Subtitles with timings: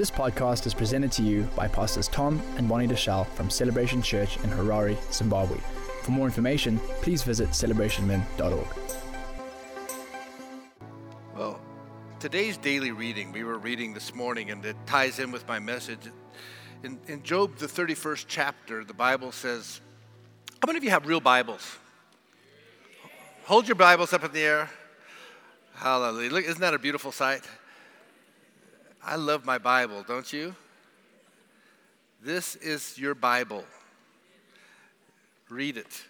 [0.00, 4.38] This podcast is presented to you by Pastors Tom and Bonnie Deshazo from Celebration Church
[4.38, 5.58] in Harare, Zimbabwe.
[6.04, 8.66] For more information, please visit celebrationmen.org.
[11.36, 11.60] Well,
[12.18, 16.08] today's daily reading, we were reading this morning, and it ties in with my message.
[16.82, 19.82] In, in Job, the 31st chapter, the Bible says,
[20.62, 21.76] How many of you have real Bibles?
[23.44, 24.70] Hold your Bibles up in the air.
[25.74, 26.30] Hallelujah.
[26.30, 27.42] Look, isn't that a beautiful sight?
[29.02, 30.54] I love my Bible, don't you?
[32.22, 33.64] This is your Bible.
[35.48, 36.02] Read it,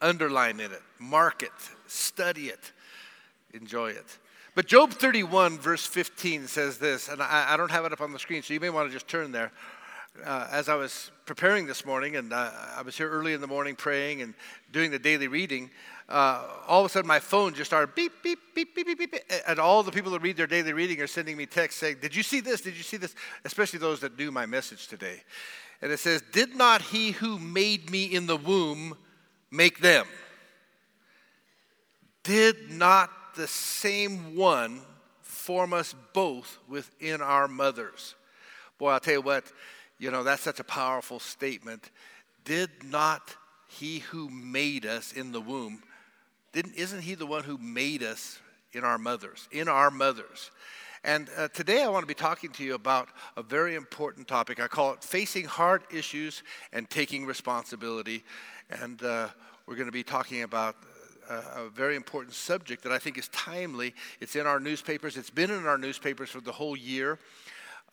[0.00, 1.52] underline in it, mark it,
[1.86, 2.72] study it,
[3.52, 4.18] enjoy it.
[4.54, 8.12] But Job 31, verse 15 says this, and I, I don't have it up on
[8.12, 9.52] the screen, so you may want to just turn there.
[10.24, 13.46] Uh, as I was preparing this morning, and uh, I was here early in the
[13.46, 14.34] morning praying and
[14.72, 15.70] doing the daily reading,
[16.10, 19.14] uh, all of a sudden my phone just started beep, beep, beep, beep, beep, beep.
[19.46, 22.16] And all the people that read their daily reading are sending me texts saying, Did
[22.16, 22.60] you see this?
[22.60, 23.14] Did you see this?
[23.44, 25.22] Especially those that knew my message today.
[25.80, 28.96] And it says, Did not he who made me in the womb
[29.52, 30.06] make them?
[32.24, 34.80] Did not the same one
[35.22, 38.16] form us both within our mothers?
[38.78, 39.44] Boy, I'll tell you what,
[39.98, 41.90] you know, that's such a powerful statement.
[42.44, 43.36] Did not
[43.68, 45.82] he who made us in the womb
[46.52, 48.40] didn't, isn't he the one who made us
[48.72, 50.50] in our mothers, in our mothers?
[51.02, 54.60] And uh, today I want to be talking to you about a very important topic.
[54.60, 58.22] I call it facing hard issues and taking responsibility.
[58.68, 59.28] And uh,
[59.66, 60.76] we're going to be talking about
[61.30, 63.94] a, a very important subject that I think is timely.
[64.20, 67.18] It's in our newspapers, it's been in our newspapers for the whole year.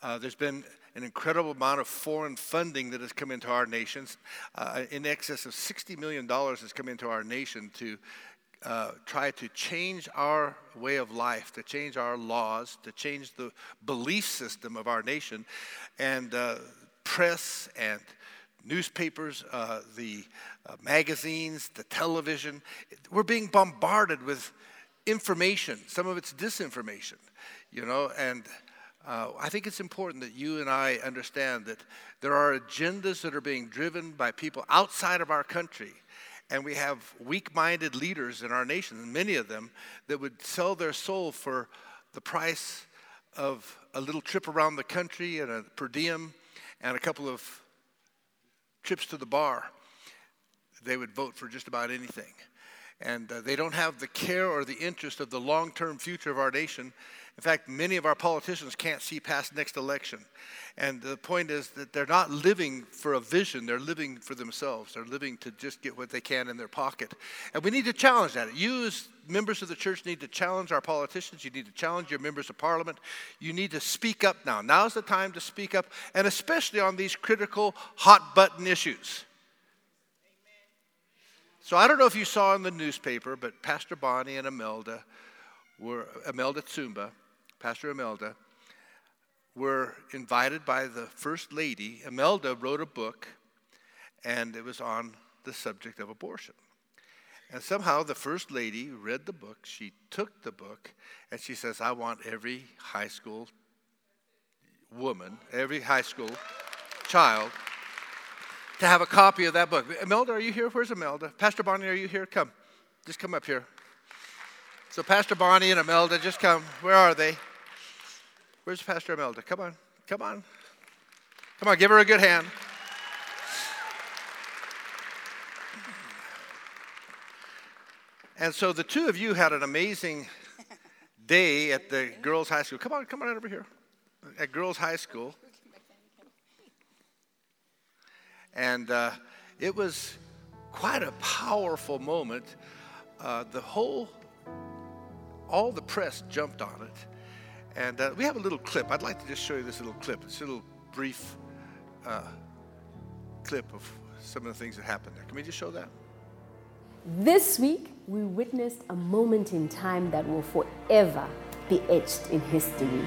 [0.02, 0.64] Uh, there's been
[0.96, 4.18] an incredible amount of foreign funding that has come into our nations.
[4.56, 7.98] Uh, in excess of $60 million has come into our nation to
[8.64, 13.52] uh, try to change our way of life, to change our laws, to change the
[13.86, 15.46] belief system of our nation.
[16.00, 16.56] And uh,
[17.04, 18.02] press and
[18.66, 20.24] newspapers, uh, the
[20.66, 22.62] uh, magazines, the television,
[23.12, 24.52] we're being bombarded with
[25.06, 25.80] information.
[25.88, 27.18] Some of it's disinformation,
[27.72, 28.44] you know, and
[29.06, 31.80] uh, I think it's important that you and I understand that
[32.20, 35.94] there are agendas that are being driven by people outside of our country
[36.50, 39.72] and we have weak minded leaders in our nation, many of them,
[40.08, 41.68] that would sell their soul for
[42.14, 42.86] the price
[43.36, 46.34] of a little trip around the country and a per diem
[46.82, 47.62] and a couple of
[48.84, 49.66] trips to the bar.
[50.84, 52.34] They would vote for just about anything.
[53.02, 56.32] And uh, they don't have the care or the interest of the long term future
[56.32, 56.94] of our nation.
[57.38, 60.26] In fact, many of our politicians can't see past next election.
[60.76, 64.96] And the point is that they're not living for a vision, they're living for themselves.
[64.96, 67.14] They're living to just get what they can in their pocket.
[67.54, 68.56] And we need to challenge that.
[68.56, 71.46] You, as members of the church, need to challenge our politicians.
[71.46, 72.98] You need to challenge your members of parliament.
[73.40, 74.62] You need to speak up now.
[74.62, 79.26] Now's the time to speak up, and especially on these critical, hot button issues.
[81.62, 85.04] So I don't know if you saw in the newspaper, but Pastor Bonnie and Imelda
[85.80, 87.12] were, Imelda Tsumba,
[87.60, 88.36] Pastor Imelda,
[89.56, 92.02] were invited by the First Lady.
[92.06, 93.28] Imelda wrote a book,
[94.24, 96.54] and it was on the subject of abortion.
[97.52, 100.92] And somehow the First Lady read the book, she took the book,
[101.32, 103.48] and she says, I want every high school
[104.96, 106.30] woman, every high school
[107.08, 107.52] child
[108.80, 109.86] to have a copy of that book.
[110.02, 110.70] Imelda, are you here?
[110.70, 111.34] Where's Imelda?
[111.38, 112.26] Pastor Bonnie, are you here?
[112.26, 112.52] Come.
[113.06, 113.66] Just come up here.
[114.98, 116.64] So, Pastor Bonnie and Imelda, just come.
[116.82, 117.38] Where are they?
[118.64, 119.44] Where's Pastor Imelda?
[119.44, 119.76] Come on.
[120.08, 120.44] Come on.
[121.60, 122.48] Come on, give her a good hand.
[128.40, 130.26] And so the two of you had an amazing
[131.28, 132.80] day at the girls' high school.
[132.80, 133.68] Come on, come on over here.
[134.40, 135.36] At girls' high school.
[138.56, 139.12] And uh,
[139.60, 140.16] it was
[140.72, 142.56] quite a powerful moment.
[143.20, 144.10] Uh, the whole,
[145.50, 147.06] all the press jumped on it.
[147.76, 148.92] And uh, we have a little clip.
[148.92, 150.24] I'd like to just show you this little clip.
[150.24, 151.36] It's a little brief
[152.06, 152.24] uh,
[153.44, 153.88] clip of
[154.20, 155.24] some of the things that happened there.
[155.26, 155.90] Can we just show that?
[157.20, 161.28] This week, we witnessed a moment in time that will forever
[161.70, 163.06] be etched in history.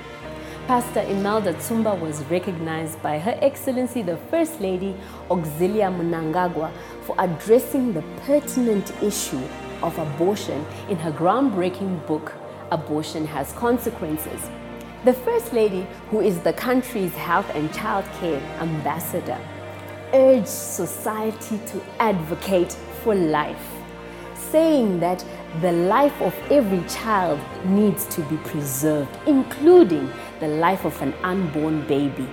[0.66, 4.94] Pastor Imelda Tsumba was recognized by Her Excellency the First Lady
[5.28, 6.70] Auxilia Mnangagwa
[7.02, 9.42] for addressing the pertinent issue
[9.82, 12.32] of abortion in her groundbreaking book,
[12.70, 14.48] Abortion Has Consequences.
[15.04, 19.38] The First Lady, who is the country's health and child care ambassador,
[20.12, 22.72] urged society to advocate
[23.02, 23.66] for life,
[24.34, 25.24] saying that
[25.62, 31.86] the life of every child needs to be preserved, including the life of an unborn
[31.86, 32.28] baby.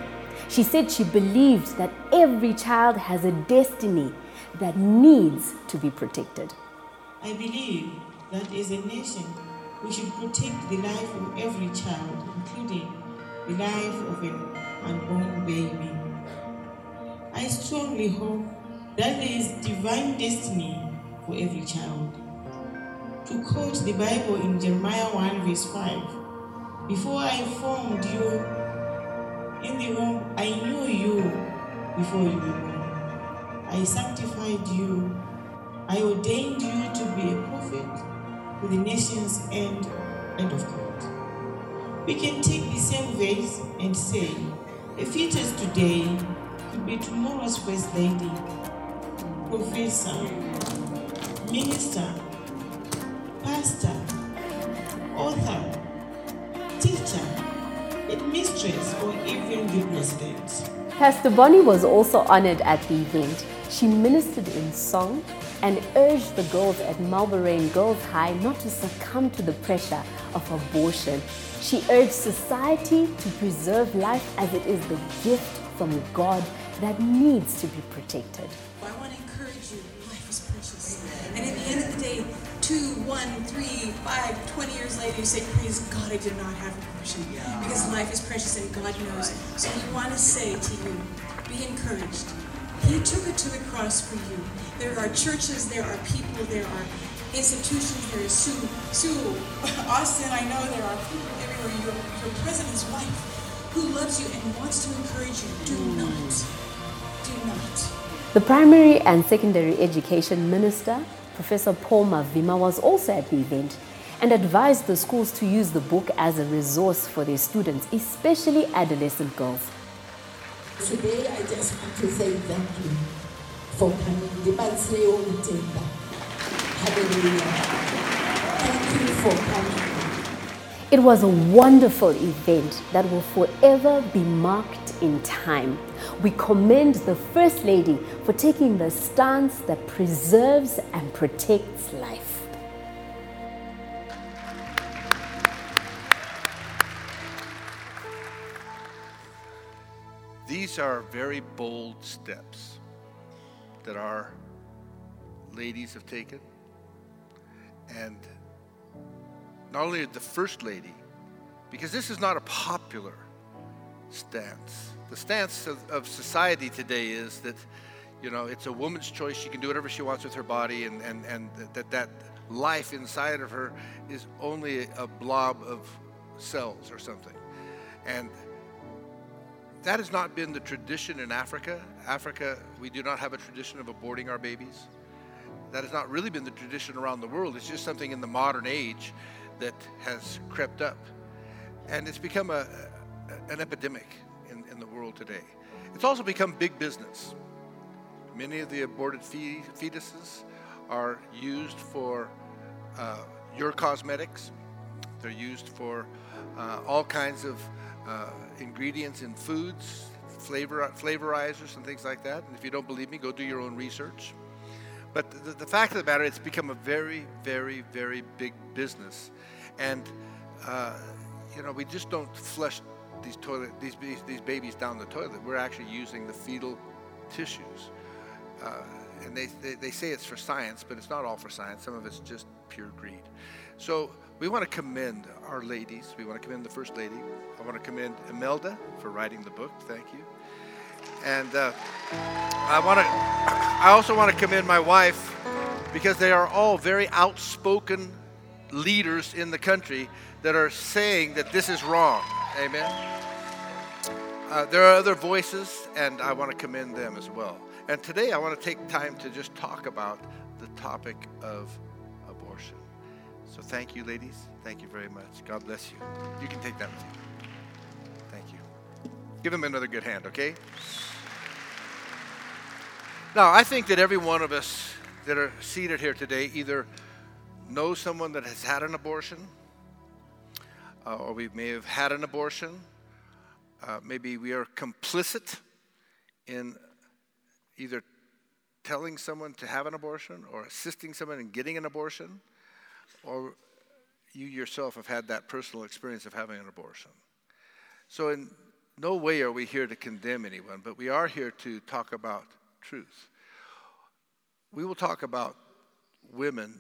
[0.50, 4.14] She said she believed that every child has a destiny
[4.60, 6.54] that needs to be protected.
[7.24, 7.92] I believe
[8.32, 9.26] that as a nation,
[9.84, 12.92] we should protect the life of every child, including
[13.48, 14.36] the life of an
[14.84, 15.92] unborn baby.
[17.34, 18.46] I strongly hope
[18.98, 20.82] that there is divine destiny
[21.26, 22.14] for every child.
[23.28, 28.58] To quote the Bible in Jeremiah 1 verse 5, Before I formed you
[29.64, 31.22] in the womb, I knew you
[31.96, 33.68] before you were born.
[33.70, 35.16] I sanctified you.
[35.88, 38.07] I ordained you to be a prophet
[38.62, 39.86] to the nations and
[40.40, 42.06] end of quote.
[42.06, 44.30] We can take the same verse and say,
[44.98, 46.18] a fetus today
[46.72, 48.32] could be tomorrow's first lady,
[49.50, 50.24] professor,
[51.52, 52.14] minister,
[53.44, 53.96] pastor,
[55.16, 55.80] author,
[56.80, 57.38] teacher,
[58.32, 60.70] mistress, or even the president.
[60.92, 63.46] Pastor Bonnie was also honored at the event.
[63.70, 65.24] She ministered in song
[65.64, 70.02] and urged the girls at Mabelreign Girls High not to succumb to the pressure
[70.34, 71.22] of abortion.
[71.62, 76.44] She urged society to preserve life as it is the gift from God
[76.82, 78.50] that needs to be protected.
[78.82, 81.32] I want to encourage you, life is precious.
[81.36, 82.26] And at the end of the day,
[82.62, 86.78] two, one, three, five, twenty years later, you say, Praise God, I did not have
[86.78, 87.24] abortion.
[87.64, 89.30] Because life is precious and God knows.
[89.58, 91.02] So we want to say to you,
[91.50, 92.28] be encouraged.
[92.86, 94.40] He took it to the cross for you.
[94.80, 96.86] There are churches, there are people, there are
[97.34, 99.10] institutions, there is Sue, Sue,
[99.90, 104.56] Austin, I know there are people everywhere, your, your president's wife, who loves you and
[104.58, 105.50] wants to encourage you.
[105.66, 105.98] Do mm.
[105.98, 106.46] not,
[107.26, 108.34] do not.
[108.36, 111.04] The primary and secondary education minister,
[111.34, 113.78] Professor Paul Mavima, was also at the event
[114.22, 118.68] and advised the schools to use the book as a resource for their students, especially
[118.76, 119.72] adolescent girls.
[120.86, 123.17] Today, I just want to say thank you
[123.78, 124.58] for coming.
[126.82, 127.40] Hallelujah.
[128.58, 129.88] Thank you for coming.
[130.90, 135.78] It was a wonderful event that will forever be marked in time.
[136.24, 142.42] We commend the First Lady for taking the stance that preserves and protects life.
[150.48, 152.67] These are very bold steps
[153.88, 154.34] that our
[155.54, 156.40] ladies have taken.
[157.90, 158.18] And
[159.72, 160.94] not only the First Lady,
[161.72, 163.16] because this is not a popular
[164.10, 164.92] stance.
[165.10, 167.56] The stance of, of society today is that,
[168.22, 169.38] you know, it's a woman's choice.
[169.38, 172.10] She can do whatever she wants with her body, and, and, and that, that
[172.50, 173.72] life inside of her
[174.10, 175.88] is only a blob of
[176.38, 177.34] cells or something.
[178.06, 178.30] And
[179.84, 181.82] that has not been the tradition in Africa.
[182.06, 184.88] Africa, we do not have a tradition of aborting our babies.
[185.72, 187.56] That has not really been the tradition around the world.
[187.56, 189.14] It's just something in the modern age
[189.60, 190.98] that has crept up.
[191.88, 192.66] And it's become a,
[193.50, 194.08] an epidemic
[194.50, 195.44] in, in the world today.
[195.94, 197.34] It's also become big business.
[198.36, 200.44] Many of the aborted fetuses
[200.90, 202.30] are used for
[202.98, 203.18] uh,
[203.58, 204.52] your cosmetics.
[205.22, 206.06] They're used for
[206.58, 207.60] uh, all kinds of
[208.08, 210.06] uh, ingredients in foods,
[210.40, 212.44] flavor, flavorizers, and things like that.
[212.48, 214.34] And if you don't believe me, go do your own research.
[215.14, 219.32] But the, the fact of the matter, it's become a very, very, very big business.
[219.80, 220.04] And,
[220.66, 220.98] uh,
[221.56, 222.82] you know, we just don't flush
[223.24, 223.96] these, toilet, these,
[224.28, 225.44] these babies down the toilet.
[225.44, 226.78] We're actually using the fetal
[227.32, 227.90] tissues.
[228.64, 228.84] Uh,
[229.26, 231.84] and they, they, they say it's for science, but it's not all for science.
[231.84, 233.24] Some of it's just pure greed.
[233.78, 236.16] So we want to commend our ladies.
[236.18, 237.16] We want to commend the First Lady.
[237.60, 239.72] I want to commend Imelda for writing the book.
[239.82, 240.26] Thank you.
[241.24, 241.72] And uh,
[242.12, 243.06] I want to.
[243.06, 245.36] I also want to commend my wife
[245.94, 248.12] because they are all very outspoken
[248.72, 250.10] leaders in the country
[250.42, 252.24] that are saying that this is wrong.
[252.60, 252.92] Amen.
[254.50, 257.58] Uh, there are other voices, and I want to commend them as well.
[257.90, 260.20] And today I want to take time to just talk about
[260.60, 261.78] the topic of.
[263.50, 264.48] So thank you, ladies.
[264.64, 265.44] Thank you very much.
[265.48, 265.98] God bless you.
[266.42, 267.50] You can take that with you.
[268.30, 268.60] Thank you.
[269.44, 270.54] Give them another good hand, okay?
[273.36, 274.94] Now, I think that every one of us
[275.26, 276.86] that are seated here today either
[277.70, 279.48] know someone that has had an abortion,
[281.06, 282.80] uh, or we may have had an abortion.
[283.86, 285.60] Uh, maybe we are complicit
[286.48, 286.76] in
[287.78, 288.04] either
[288.84, 292.40] telling someone to have an abortion or assisting someone in getting an abortion
[293.24, 293.56] or
[294.34, 297.12] you yourself have had that personal experience of having an abortion.
[298.08, 298.50] So, in
[299.00, 302.46] no way are we here to condemn anyone, but we are here to talk about
[302.82, 303.30] truth.
[304.72, 305.56] We will talk about
[306.34, 306.74] women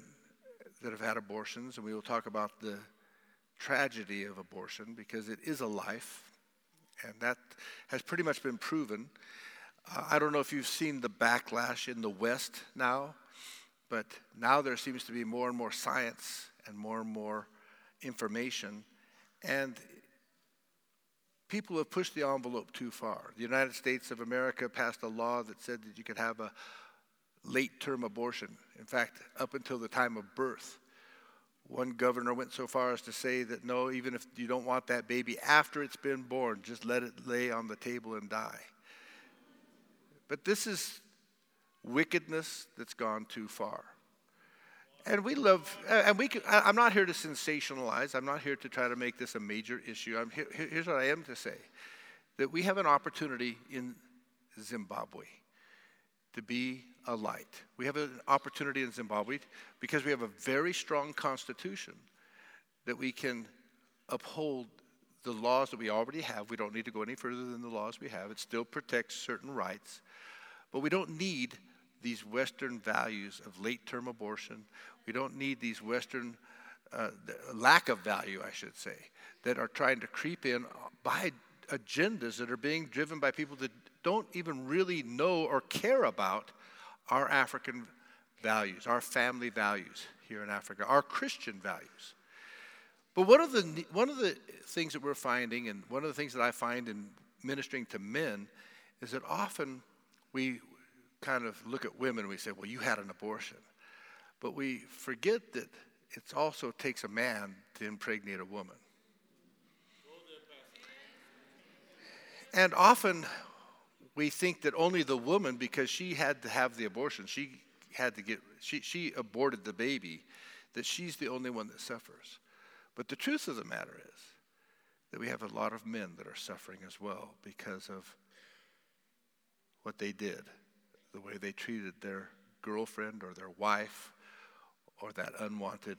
[0.82, 2.78] that have had abortions, and we will talk about the
[3.60, 6.24] tragedy of abortion because it is a life,
[7.04, 7.38] and that
[7.88, 9.10] has pretty much been proven.
[9.96, 13.16] Uh, I don't know if you've seen the backlash in the West now,
[13.90, 14.06] but
[14.38, 17.48] now there seems to be more and more science and more and more
[18.02, 18.84] information,
[19.44, 19.76] and
[21.48, 23.32] people have pushed the envelope too far.
[23.36, 26.52] The United States of America passed a law that said that you could have a
[27.44, 28.58] late term abortion.
[28.78, 30.78] In fact, up until the time of birth.
[31.70, 34.88] One governor went so far as to say that no, even if you don't want
[34.88, 38.60] that baby after it's been born, just let it lay on the table and die.
[40.30, 41.02] But this is
[41.88, 43.84] wickedness that's gone too far.
[45.06, 48.14] And we love, and we can, I'm not here to sensationalize.
[48.14, 50.18] I'm not here to try to make this a major issue.
[50.18, 51.56] I'm here, here's what I am to say
[52.38, 53.96] that we have an opportunity in
[54.62, 55.26] Zimbabwe
[56.34, 57.64] to be a light.
[57.78, 59.40] We have an opportunity in Zimbabwe
[59.80, 61.96] because we have a very strong constitution
[62.86, 63.48] that we can
[64.10, 64.68] uphold
[65.24, 66.50] the laws that we already have.
[66.50, 68.30] We don't need to go any further than the laws we have.
[68.30, 70.02] It still protects certain rights.
[70.72, 71.58] But we don't need
[72.02, 74.66] these Western values of late term abortion.
[75.06, 76.38] We don't need these Western
[76.94, 77.10] uh,
[77.54, 78.96] lack of value, I should say,
[79.44, 80.66] that are trying to creep in
[81.04, 81.32] by
[81.70, 83.72] agendas that are being driven by people that
[84.04, 86.52] don't even really know or care about
[87.10, 87.88] our African
[88.42, 92.16] values, our family values here in Africa, our Christian values.
[93.16, 94.38] But one of the one of the
[94.68, 97.08] things that we're finding, and one of the things that I find in
[97.44, 98.48] ministering to men,
[99.02, 99.82] is that often
[100.34, 100.60] we
[101.22, 103.58] kind of look at women we say, "Well, you had an abortion,"
[104.40, 105.70] but we forget that
[106.12, 108.76] it also takes a man to impregnate a woman.
[112.54, 113.26] And often
[114.16, 117.62] we think that only the woman, because she had to have the abortion, she
[117.94, 120.24] had to get, she, she aborted the baby,
[120.74, 122.40] that she's the only one that suffers.
[122.96, 124.20] But the truth of the matter is
[125.12, 128.16] that we have a lot of men that are suffering as well because of
[129.84, 130.42] what they did,
[131.18, 132.30] the way they treated their
[132.62, 134.14] girlfriend or their wife
[135.02, 135.98] or that unwanted,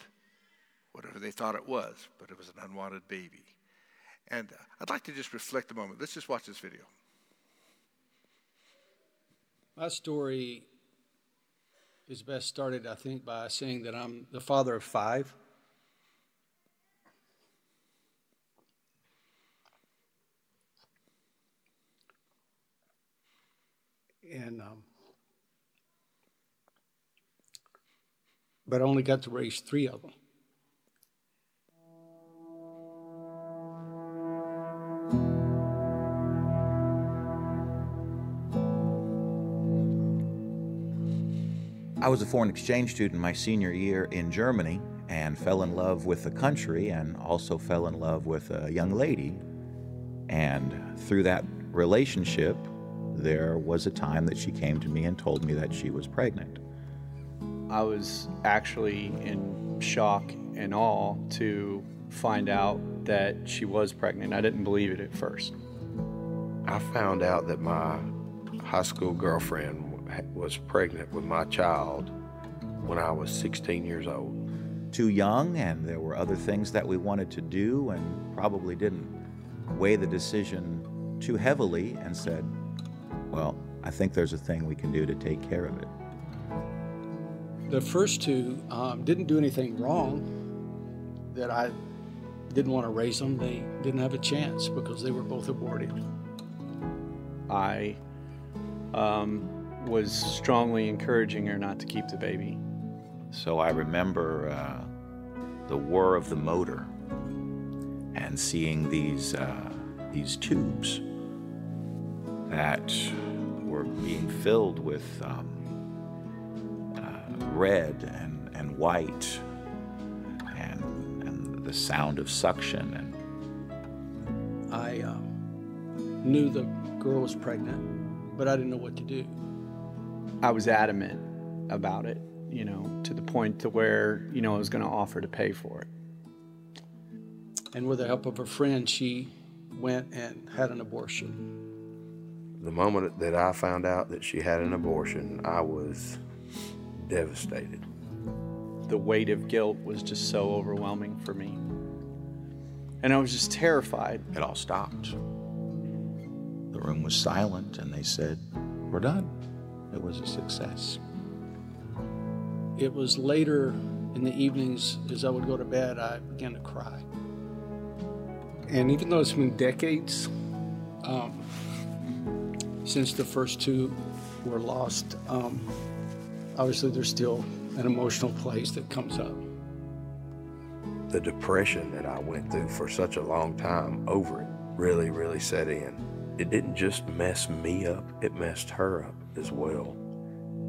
[0.93, 3.43] whatever they thought it was, but it was an unwanted baby.
[4.29, 4.49] And
[4.81, 5.99] I'd like to just reflect a moment.
[5.99, 6.83] Let's just watch this video.
[9.77, 10.63] My story
[12.07, 15.35] is best started, I think, by saying that I'm the father of five.
[24.31, 24.85] And, um,
[28.69, 30.13] but I only got to raise three of them.
[42.01, 46.07] I was a foreign exchange student my senior year in Germany and fell in love
[46.07, 49.35] with the country and also fell in love with a young lady.
[50.29, 52.57] And through that relationship,
[53.15, 56.07] there was a time that she came to me and told me that she was
[56.07, 56.61] pregnant.
[57.71, 64.33] I was actually in shock and awe to find out that she was pregnant.
[64.33, 65.55] I didn't believe it at first.
[66.67, 67.99] I found out that my
[68.65, 69.85] high school girlfriend
[70.35, 72.11] was pregnant with my child
[72.87, 74.35] when I was 16 years old.
[74.93, 79.07] Too young, and there were other things that we wanted to do, and probably didn't
[79.77, 82.45] weigh the decision too heavily and said,
[83.31, 85.89] Well, I think there's a thing we can do to take care of it.
[87.69, 91.71] The first two um, didn't do anything wrong that I
[92.55, 93.37] didn't want to raise them.
[93.37, 95.93] They didn't have a chance because they were both aborted.
[97.51, 97.95] I
[98.95, 102.59] um, was strongly encouraging her not to keep the baby.
[103.31, 104.85] So I remember uh,
[105.69, 106.87] the whir of the motor
[108.15, 109.73] and seeing these uh,
[110.13, 111.03] these tubes
[112.49, 112.95] that
[113.65, 115.58] were being filled with um,
[117.59, 119.41] red and, and white
[120.57, 123.09] and, and the sound of suction and
[124.73, 125.29] I um,
[126.25, 126.63] knew the
[126.99, 129.27] girl was pregnant, but I didn't know what to do.
[130.43, 134.59] I was adamant about it, you know, to the point to where, you know, I
[134.59, 136.83] was going to offer to pay for it.
[137.75, 139.29] And with the help of a friend, she
[139.79, 141.65] went and had an abortion.
[142.63, 146.19] The moment that I found out that she had an abortion, I was
[147.09, 147.85] devastated.
[148.89, 151.59] The weight of guilt was just so overwhelming for me.
[153.03, 154.23] And I was just terrified.
[154.35, 155.13] It all stopped.
[155.13, 158.39] The room was silent, and they said,
[158.91, 159.29] We're done.
[159.93, 160.99] It was a success.
[162.79, 163.75] It was later
[164.15, 167.03] in the evenings as I would go to bed, I began to cry.
[168.69, 170.29] And even though it's been decades
[171.05, 171.43] um,
[172.85, 173.95] since the first two
[174.45, 175.61] were lost, um,
[176.59, 177.45] obviously there's still
[177.77, 179.35] an emotional place that comes up.
[181.11, 185.41] The depression that I went through for such a long time over it really, really
[185.41, 185.95] set in.
[186.39, 189.97] It didn't just mess me up, it messed her up as well.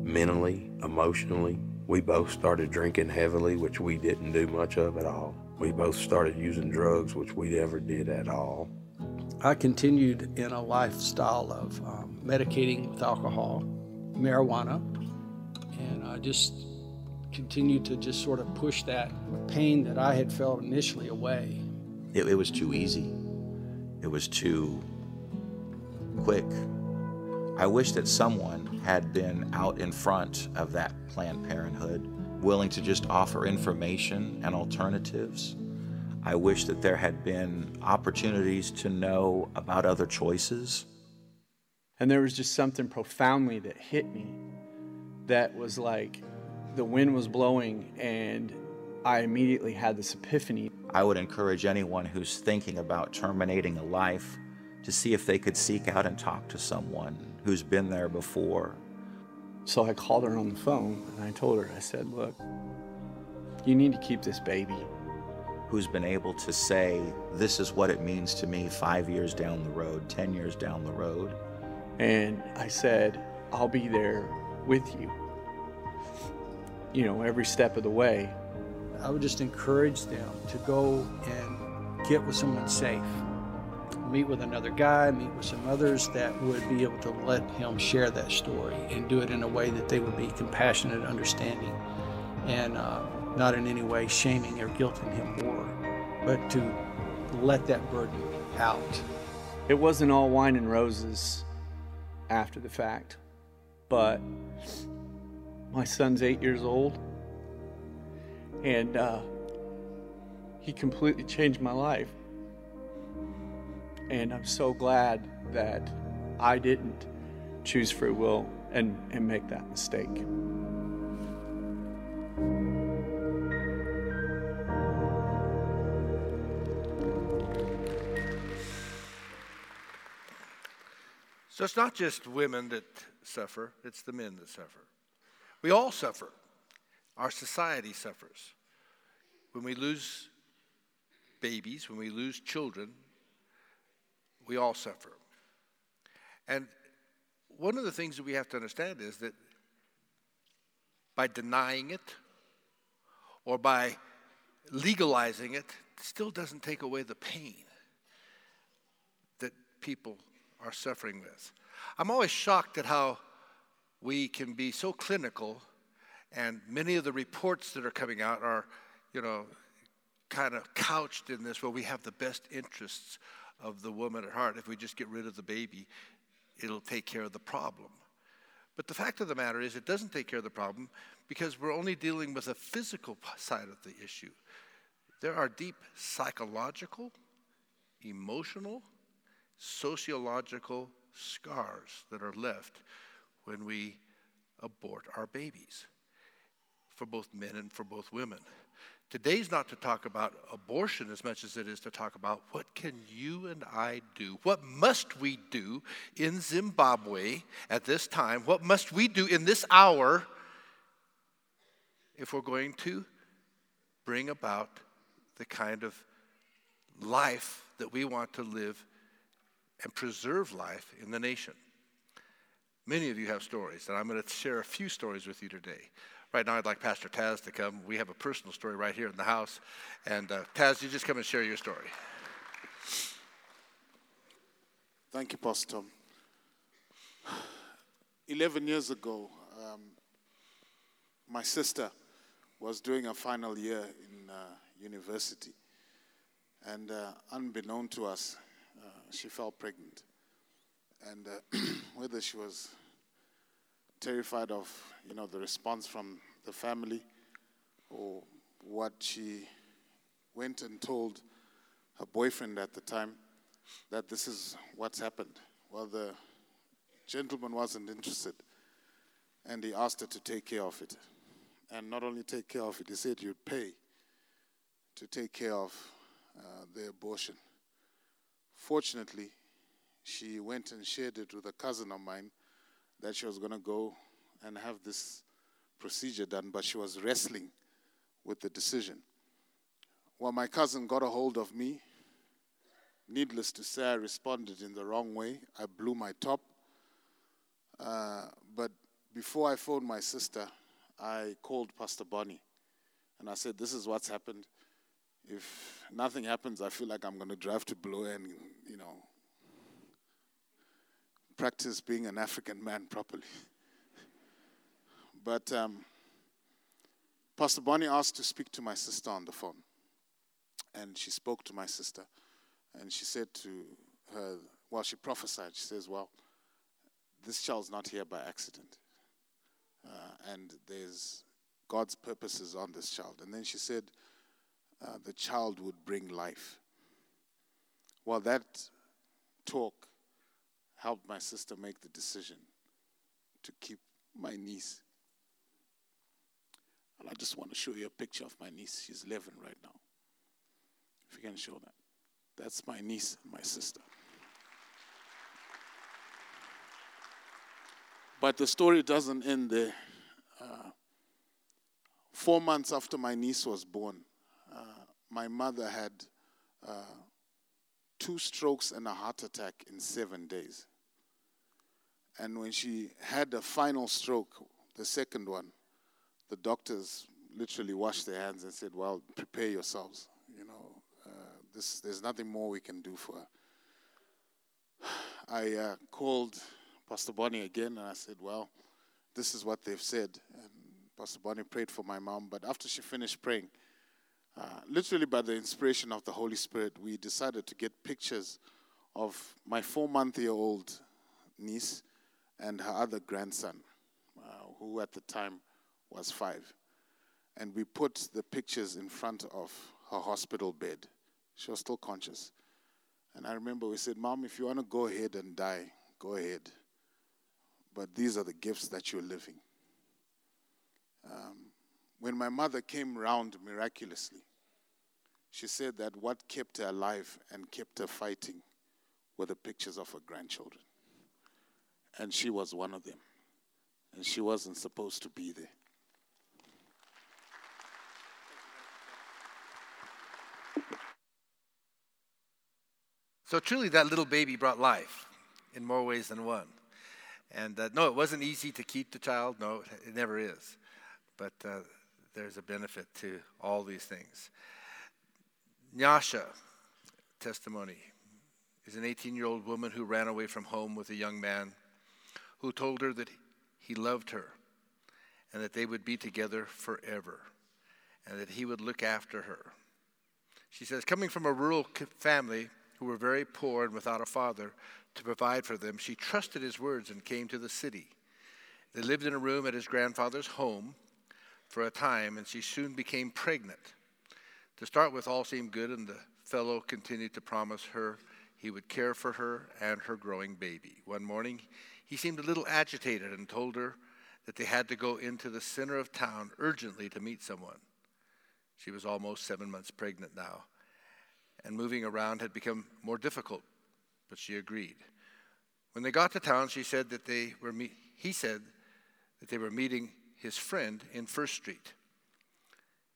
[0.04, 5.36] Mentally, emotionally, we both started drinking heavily, which we didn't do much of at all.
[5.60, 8.70] We both started using drugs, which we never did at all.
[9.42, 13.64] I continued in a lifestyle of um, medicating with alcohol,
[14.14, 14.82] marijuana,
[16.10, 16.54] and I just
[17.32, 19.12] continued to just sort of push that
[19.48, 21.62] pain that I had felt initially away.
[22.14, 23.14] It, it was too easy.
[24.02, 24.82] It was too
[26.24, 26.46] quick.
[27.58, 32.08] I wish that someone had been out in front of that Planned Parenthood
[32.42, 35.56] willing to just offer information and alternatives.
[36.24, 40.86] I wish that there had been opportunities to know about other choices.
[42.00, 44.49] And there was just something profoundly that hit me
[45.30, 46.22] that was like
[46.76, 48.54] the wind was blowing and
[49.06, 50.70] I immediately had this epiphany.
[50.90, 54.38] I would encourage anyone who's thinking about terminating a life
[54.84, 58.76] to see if they could seek out and talk to someone who's been there before
[59.70, 62.34] so I called her on the phone and I told her, I said, Look,
[63.66, 64.76] you need to keep this baby.
[65.68, 67.00] Who's been able to say,
[67.34, 70.84] This is what it means to me five years down the road, 10 years down
[70.84, 71.36] the road?
[72.00, 74.28] And I said, I'll be there
[74.66, 75.12] with you,
[76.94, 78.30] you know, every step of the way.
[79.02, 83.04] I would just encourage them to go and get with someone safe
[84.10, 87.78] meet with another guy, meet with some others that would be able to let him
[87.78, 91.74] share that story and do it in a way that they would be compassionate, understanding,
[92.48, 93.02] and uh,
[93.36, 95.70] not in any way shaming or guilting him more,
[96.26, 96.74] but to
[97.42, 98.22] let that burden
[98.58, 99.02] out.
[99.68, 101.46] It wasn't all wine and roses
[102.30, 103.18] after the fact,
[103.88, 104.20] but
[105.72, 106.98] my son's eight years old,
[108.64, 109.20] and uh,
[110.60, 112.10] he completely changed my life.
[114.10, 115.92] And I'm so glad that
[116.40, 117.06] I didn't
[117.64, 120.26] choose free will and, and make that mistake.
[131.50, 132.86] So it's not just women that
[133.22, 134.89] suffer, it's the men that suffer.
[135.62, 136.30] We all suffer.
[137.18, 138.54] Our society suffers.
[139.52, 140.30] When we lose
[141.42, 142.90] babies, when we lose children,
[144.48, 145.12] we all suffer.
[146.48, 146.68] And
[147.58, 149.34] one of the things that we have to understand is that
[151.16, 152.16] by denying it
[153.44, 153.98] or by
[154.72, 155.66] legalizing it,
[155.98, 157.66] it still doesn't take away the pain
[159.40, 160.18] that people
[160.64, 161.52] are suffering with.
[161.98, 163.18] I'm always shocked at how
[164.02, 165.62] we can be so clinical,
[166.32, 168.66] and many of the reports that are coming out are,
[169.14, 169.46] you know,
[170.30, 173.18] kind of couched in this where we have the best interests
[173.62, 174.58] of the woman at heart.
[174.58, 175.88] If we just get rid of the baby,
[176.64, 177.90] it'll take care of the problem.
[178.76, 180.90] But the fact of the matter is, it doesn't take care of the problem
[181.28, 184.32] because we're only dealing with a physical side of the issue.
[185.22, 187.12] There are deep psychological,
[188.02, 188.82] emotional,
[189.58, 192.82] sociological scars that are left
[193.46, 193.98] when we
[194.62, 195.86] abort our babies
[196.96, 198.40] for both men and for both women.
[199.10, 202.68] Today's not to talk about abortion as much as it is to talk about what
[202.76, 204.38] can you and I do?
[204.44, 205.82] What must we do
[206.16, 208.42] in Zimbabwe at this time?
[208.42, 210.24] What must we do in this hour
[212.18, 213.04] if we're going to
[214.06, 214.70] bring about
[215.38, 215.96] the kind of
[217.02, 218.86] life that we want to live
[219.84, 221.54] and preserve life in the nation?
[222.90, 225.48] Many of you have stories, and I'm going to share a few stories with you
[225.48, 225.92] today.
[226.34, 227.82] Right now, I'd like Pastor Taz to come.
[227.86, 229.60] We have a personal story right here in the house.
[230.08, 231.86] And uh, Taz, you just come and share your story.
[235.12, 235.86] Thank you, Pastor Tom.
[238.28, 239.30] 11 years ago,
[239.72, 239.82] um,
[241.30, 241.92] my sister
[242.60, 244.34] was doing her final year in uh,
[244.82, 245.54] university.
[246.66, 248.36] And uh, unbeknown to us,
[248.80, 250.02] uh, she fell pregnant.
[251.08, 251.58] And uh,
[251.96, 252.70] whether she was
[254.00, 254.72] terrified of,
[255.08, 257.02] you know, the response from the family
[257.90, 258.24] or
[258.64, 259.48] what she
[260.36, 261.22] went and told
[261.98, 263.12] her boyfriend at the time
[263.92, 265.40] that this is what's happened.
[265.70, 266.12] Well, the
[267.08, 268.34] gentleman wasn't interested,
[269.46, 270.96] and he asked her to take care of it.
[271.72, 273.72] And not only take care of it, he said you'd pay
[274.96, 275.74] to take care of
[276.38, 277.36] uh, the abortion.
[278.56, 279.30] Fortunately,
[280.04, 282.32] she went and shared it with a cousin of mine
[283.02, 283.94] that she was going to go
[284.44, 285.24] and have this
[285.80, 287.50] procedure done, but she was wrestling
[288.26, 289.00] with the decision.
[290.18, 291.80] Well, my cousin got a hold of me.
[293.08, 295.40] Needless to say, I responded in the wrong way.
[295.58, 296.42] I blew my top.
[297.80, 298.72] Uh, but
[299.16, 300.46] before I phoned my sister,
[301.00, 302.42] I called Pastor Bonnie
[303.20, 304.46] and I said, This is what's happened.
[305.28, 308.32] If nothing happens, I feel like I'm going to drive to Bloor and,
[308.68, 308.98] you know,
[311.40, 313.24] practice being an African man properly.
[315.24, 315.78] but um,
[317.38, 319.56] Pastor Bonnie asked to speak to my sister on the phone.
[320.76, 322.04] And she spoke to my sister.
[322.78, 323.64] And she said to
[324.14, 324.36] her,
[324.70, 325.52] well, she prophesied.
[325.54, 326.10] She says, Well,
[327.26, 328.78] this child's not here by accident.
[329.86, 331.24] Uh, and there's
[331.70, 333.22] God's purposes on this child.
[333.24, 333.86] And then she said,
[334.86, 336.60] uh, The child would bring life.
[338.06, 338.44] Well, that
[339.46, 339.89] talk
[340.80, 342.38] helped my sister make the decision
[343.44, 343.80] to keep
[344.18, 344.82] my niece.
[347.00, 348.84] And I just want to show you a picture of my niece.
[348.86, 349.72] She's 11 right now.
[351.10, 351.74] If you can show that.
[352.38, 353.82] That's my niece and my sister.
[358.22, 359.74] But the story doesn't end there.
[360.40, 360.72] Uh,
[362.14, 364.02] four months after my niece was born,
[364.54, 365.92] uh, my mother had
[366.68, 366.84] uh,
[368.10, 370.66] two strokes and a heart attack in seven days.
[372.18, 374.34] And when she had a final stroke,
[374.76, 375.48] the second one,
[376.30, 380.08] the doctors literally washed their hands and said, Well, prepare yourselves.
[380.36, 381.10] You know, uh,
[381.54, 383.28] this, there's nothing more we can do for her.
[385.30, 386.36] I uh, called
[386.88, 388.50] Pastor Bonnie again and I said, Well,
[389.16, 390.10] this is what they've said.
[390.34, 390.50] And
[390.98, 392.28] Pastor Bonnie prayed for my mom.
[392.30, 393.50] But after she finished praying,
[394.38, 398.40] uh, literally by the inspiration of the Holy Spirit, we decided to get pictures
[398.96, 400.72] of my four month year old
[401.38, 401.84] niece
[402.40, 403.58] and her other grandson,
[404.18, 405.40] uh, who at the time
[405.90, 406.54] was five.
[407.38, 409.52] And we put the pictures in front of
[409.92, 410.88] her hospital bed.
[411.36, 412.32] She was still conscious.
[413.16, 416.16] And I remember we said, Mom, if you want to go ahead and die, go
[416.16, 416.42] ahead.
[417.74, 419.36] But these are the gifts that you're living.
[421.06, 421.49] Um,
[422.00, 424.24] when my mother came round miraculously,
[425.32, 428.42] she said that what kept her alive and kept her fighting
[429.18, 430.62] were the pictures of her grandchildren.
[431.98, 433.00] And she was one of them.
[433.96, 435.50] And she wasn't supposed to be there.
[443.26, 445.06] So truly, that little baby brought life
[445.54, 446.48] in more ways than one.
[447.32, 449.36] And uh, no, it wasn't easy to keep the child.
[449.40, 450.58] No, it never is.
[451.16, 451.60] But uh,
[452.16, 454.30] there's a benefit to all these things.
[455.76, 456.26] Nyasha
[457.20, 457.78] testimony
[458.66, 461.54] is an 18 year old woman who ran away from home with a young man
[462.40, 463.10] who told her that
[463.60, 464.34] he loved her
[465.34, 467.20] and that they would be together forever
[468.08, 469.46] and that he would look after her.
[470.50, 471.68] She says, coming from a rural
[472.00, 474.52] family who were very poor and without a father
[474.96, 477.88] to provide for them, she trusted his words and came to the city.
[478.74, 480.74] They lived in a room at his grandfather's home
[481.50, 483.60] for a time, and she soon became pregnant.
[484.58, 487.98] To start with, all seemed good, and the fellow continued to promise her
[488.38, 490.82] he would care for her and her growing baby.
[490.86, 491.42] One morning,
[491.86, 493.76] he seemed a little agitated and told her
[494.26, 497.58] that they had to go into the center of town urgently to meet someone.
[498.58, 500.44] She was almost seven months pregnant now,
[501.44, 503.42] and moving around had become more difficult,
[504.10, 504.76] but she agreed.
[505.74, 508.42] When they got to town, she said that they were me- he said
[509.20, 511.74] that they were meeting his friend in First Street.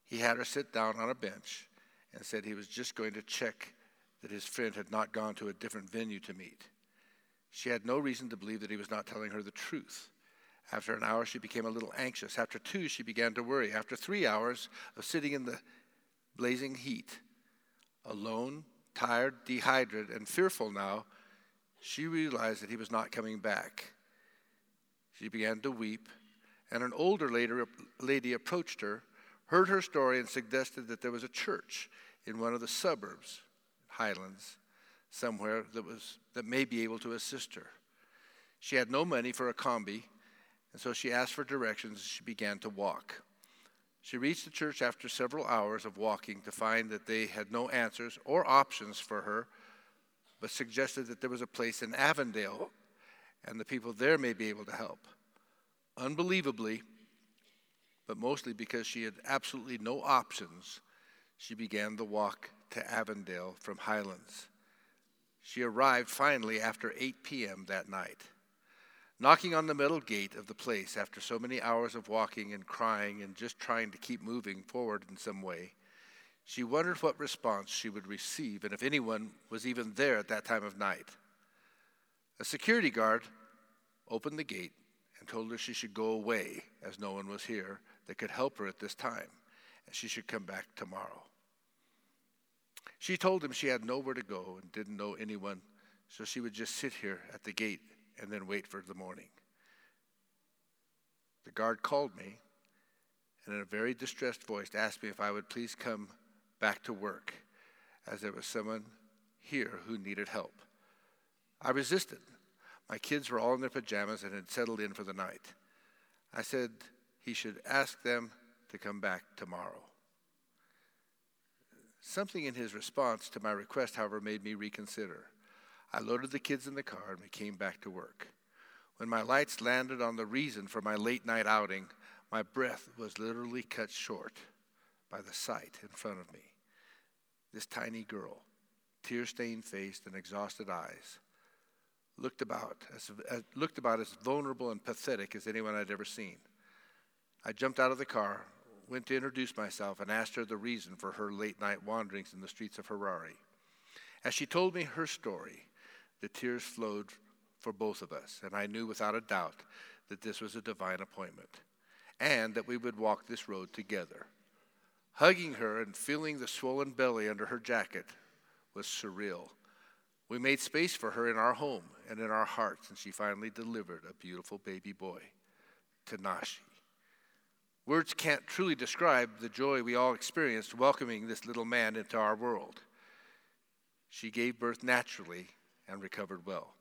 [0.06, 1.68] He had her sit down on a bench
[2.14, 3.74] and said he was just going to check
[4.22, 6.64] that his friend had not gone to a different venue to meet.
[7.52, 10.10] She had no reason to believe that he was not telling her the truth.
[10.72, 12.40] After an hour, she became a little anxious.
[12.40, 13.72] After two, she began to worry.
[13.72, 15.60] After three hours of sitting in the
[16.36, 17.20] blazing heat,
[18.06, 18.64] alone,
[18.96, 21.06] tired, dehydrated, and fearful now,
[21.80, 23.94] she realized that he was not coming back.
[25.20, 26.08] She began to weep,
[26.74, 27.30] and an older
[28.02, 29.04] lady approached her,
[29.46, 31.88] heard her story, and suggested that there was a church
[32.26, 33.42] in one of the suburbs,
[33.88, 34.58] Highlands,
[35.12, 37.68] somewhere that, was, that may be able to assist her.
[38.60, 40.02] She had no money for a combi,
[40.72, 43.22] and so she asked for directions she began to walk.
[44.02, 47.70] She reached the church after several hours of walking to find that they had no
[47.70, 49.46] answers or options for her,
[50.42, 52.72] but suggested that there was a place in Avondale
[53.46, 55.08] and the people there may be able to help.
[55.98, 56.82] Unbelievably,
[58.08, 60.82] but mostly because she had absolutely no options,
[61.38, 64.48] she began the walk to Avondale from Highlands.
[65.42, 67.66] She arrived finally after 8 p.m.
[67.68, 68.22] that night.
[69.20, 72.66] Knocking on the metal gate of the place after so many hours of walking and
[72.66, 75.74] crying and just trying to keep moving forward in some way,
[76.44, 80.44] she wondered what response she would receive and if anyone was even there at that
[80.44, 81.08] time of night.
[82.40, 83.24] A security guard
[84.10, 84.74] opened the gate
[85.24, 88.58] and told her she should go away as no one was here that could help
[88.58, 89.30] her at this time
[89.86, 91.24] and she should come back tomorrow.
[93.00, 95.62] She told him she had nowhere to go and didn't know anyone,
[96.10, 97.80] so she would just sit here at the gate
[98.22, 99.30] and then wait for the morning.
[101.46, 102.40] The guard called me
[103.46, 106.10] and, in a very distressed voice, asked me if I would please come
[106.60, 107.34] back to work,
[108.12, 108.84] as there was someone
[109.40, 110.62] here who needed help.
[111.62, 112.20] I resisted.
[112.94, 115.56] My kids were all in their pajamas and had settled in for the night.
[116.32, 116.70] I said
[117.24, 118.30] he should ask them
[118.70, 119.82] to come back tomorrow.
[122.00, 125.26] Something in his response to my request, however, made me reconsider.
[125.92, 128.28] I loaded the kids in the car and we came back to work.
[128.98, 131.88] When my lights landed on the reason for my late night outing,
[132.32, 134.38] my breath was literally cut short
[135.10, 136.42] by the sight in front of me.
[137.56, 138.44] This tiny girl,
[139.02, 141.18] tear stained face and exhausted eyes,
[142.18, 146.38] looked about as, as, looked about as vulnerable and pathetic as anyone I'd ever seen.
[147.46, 148.42] I jumped out of the car,
[148.88, 152.42] went to introduce myself and asked her the reason for her late night wanderings in
[152.42, 153.36] the streets of Harare.
[154.24, 155.66] As she told me her story,
[156.22, 157.08] the tears flowed
[157.60, 159.56] for both of us, and I knew without a doubt
[160.10, 161.62] that this was a divine appointment
[162.20, 164.28] and that we would walk this road together.
[165.14, 168.06] Hugging her and feeling the swollen belly under her jacket
[168.74, 169.50] was surreal.
[170.30, 173.50] We made space for her in our home and in our hearts, and she finally
[173.50, 175.20] delivered a beautiful baby boy,
[176.08, 176.60] Tinashe.
[177.86, 182.36] Words can't truly describe the joy we all experienced welcoming this little man into our
[182.36, 182.82] world.
[184.10, 185.50] She gave birth naturally
[185.88, 186.76] and recovered well.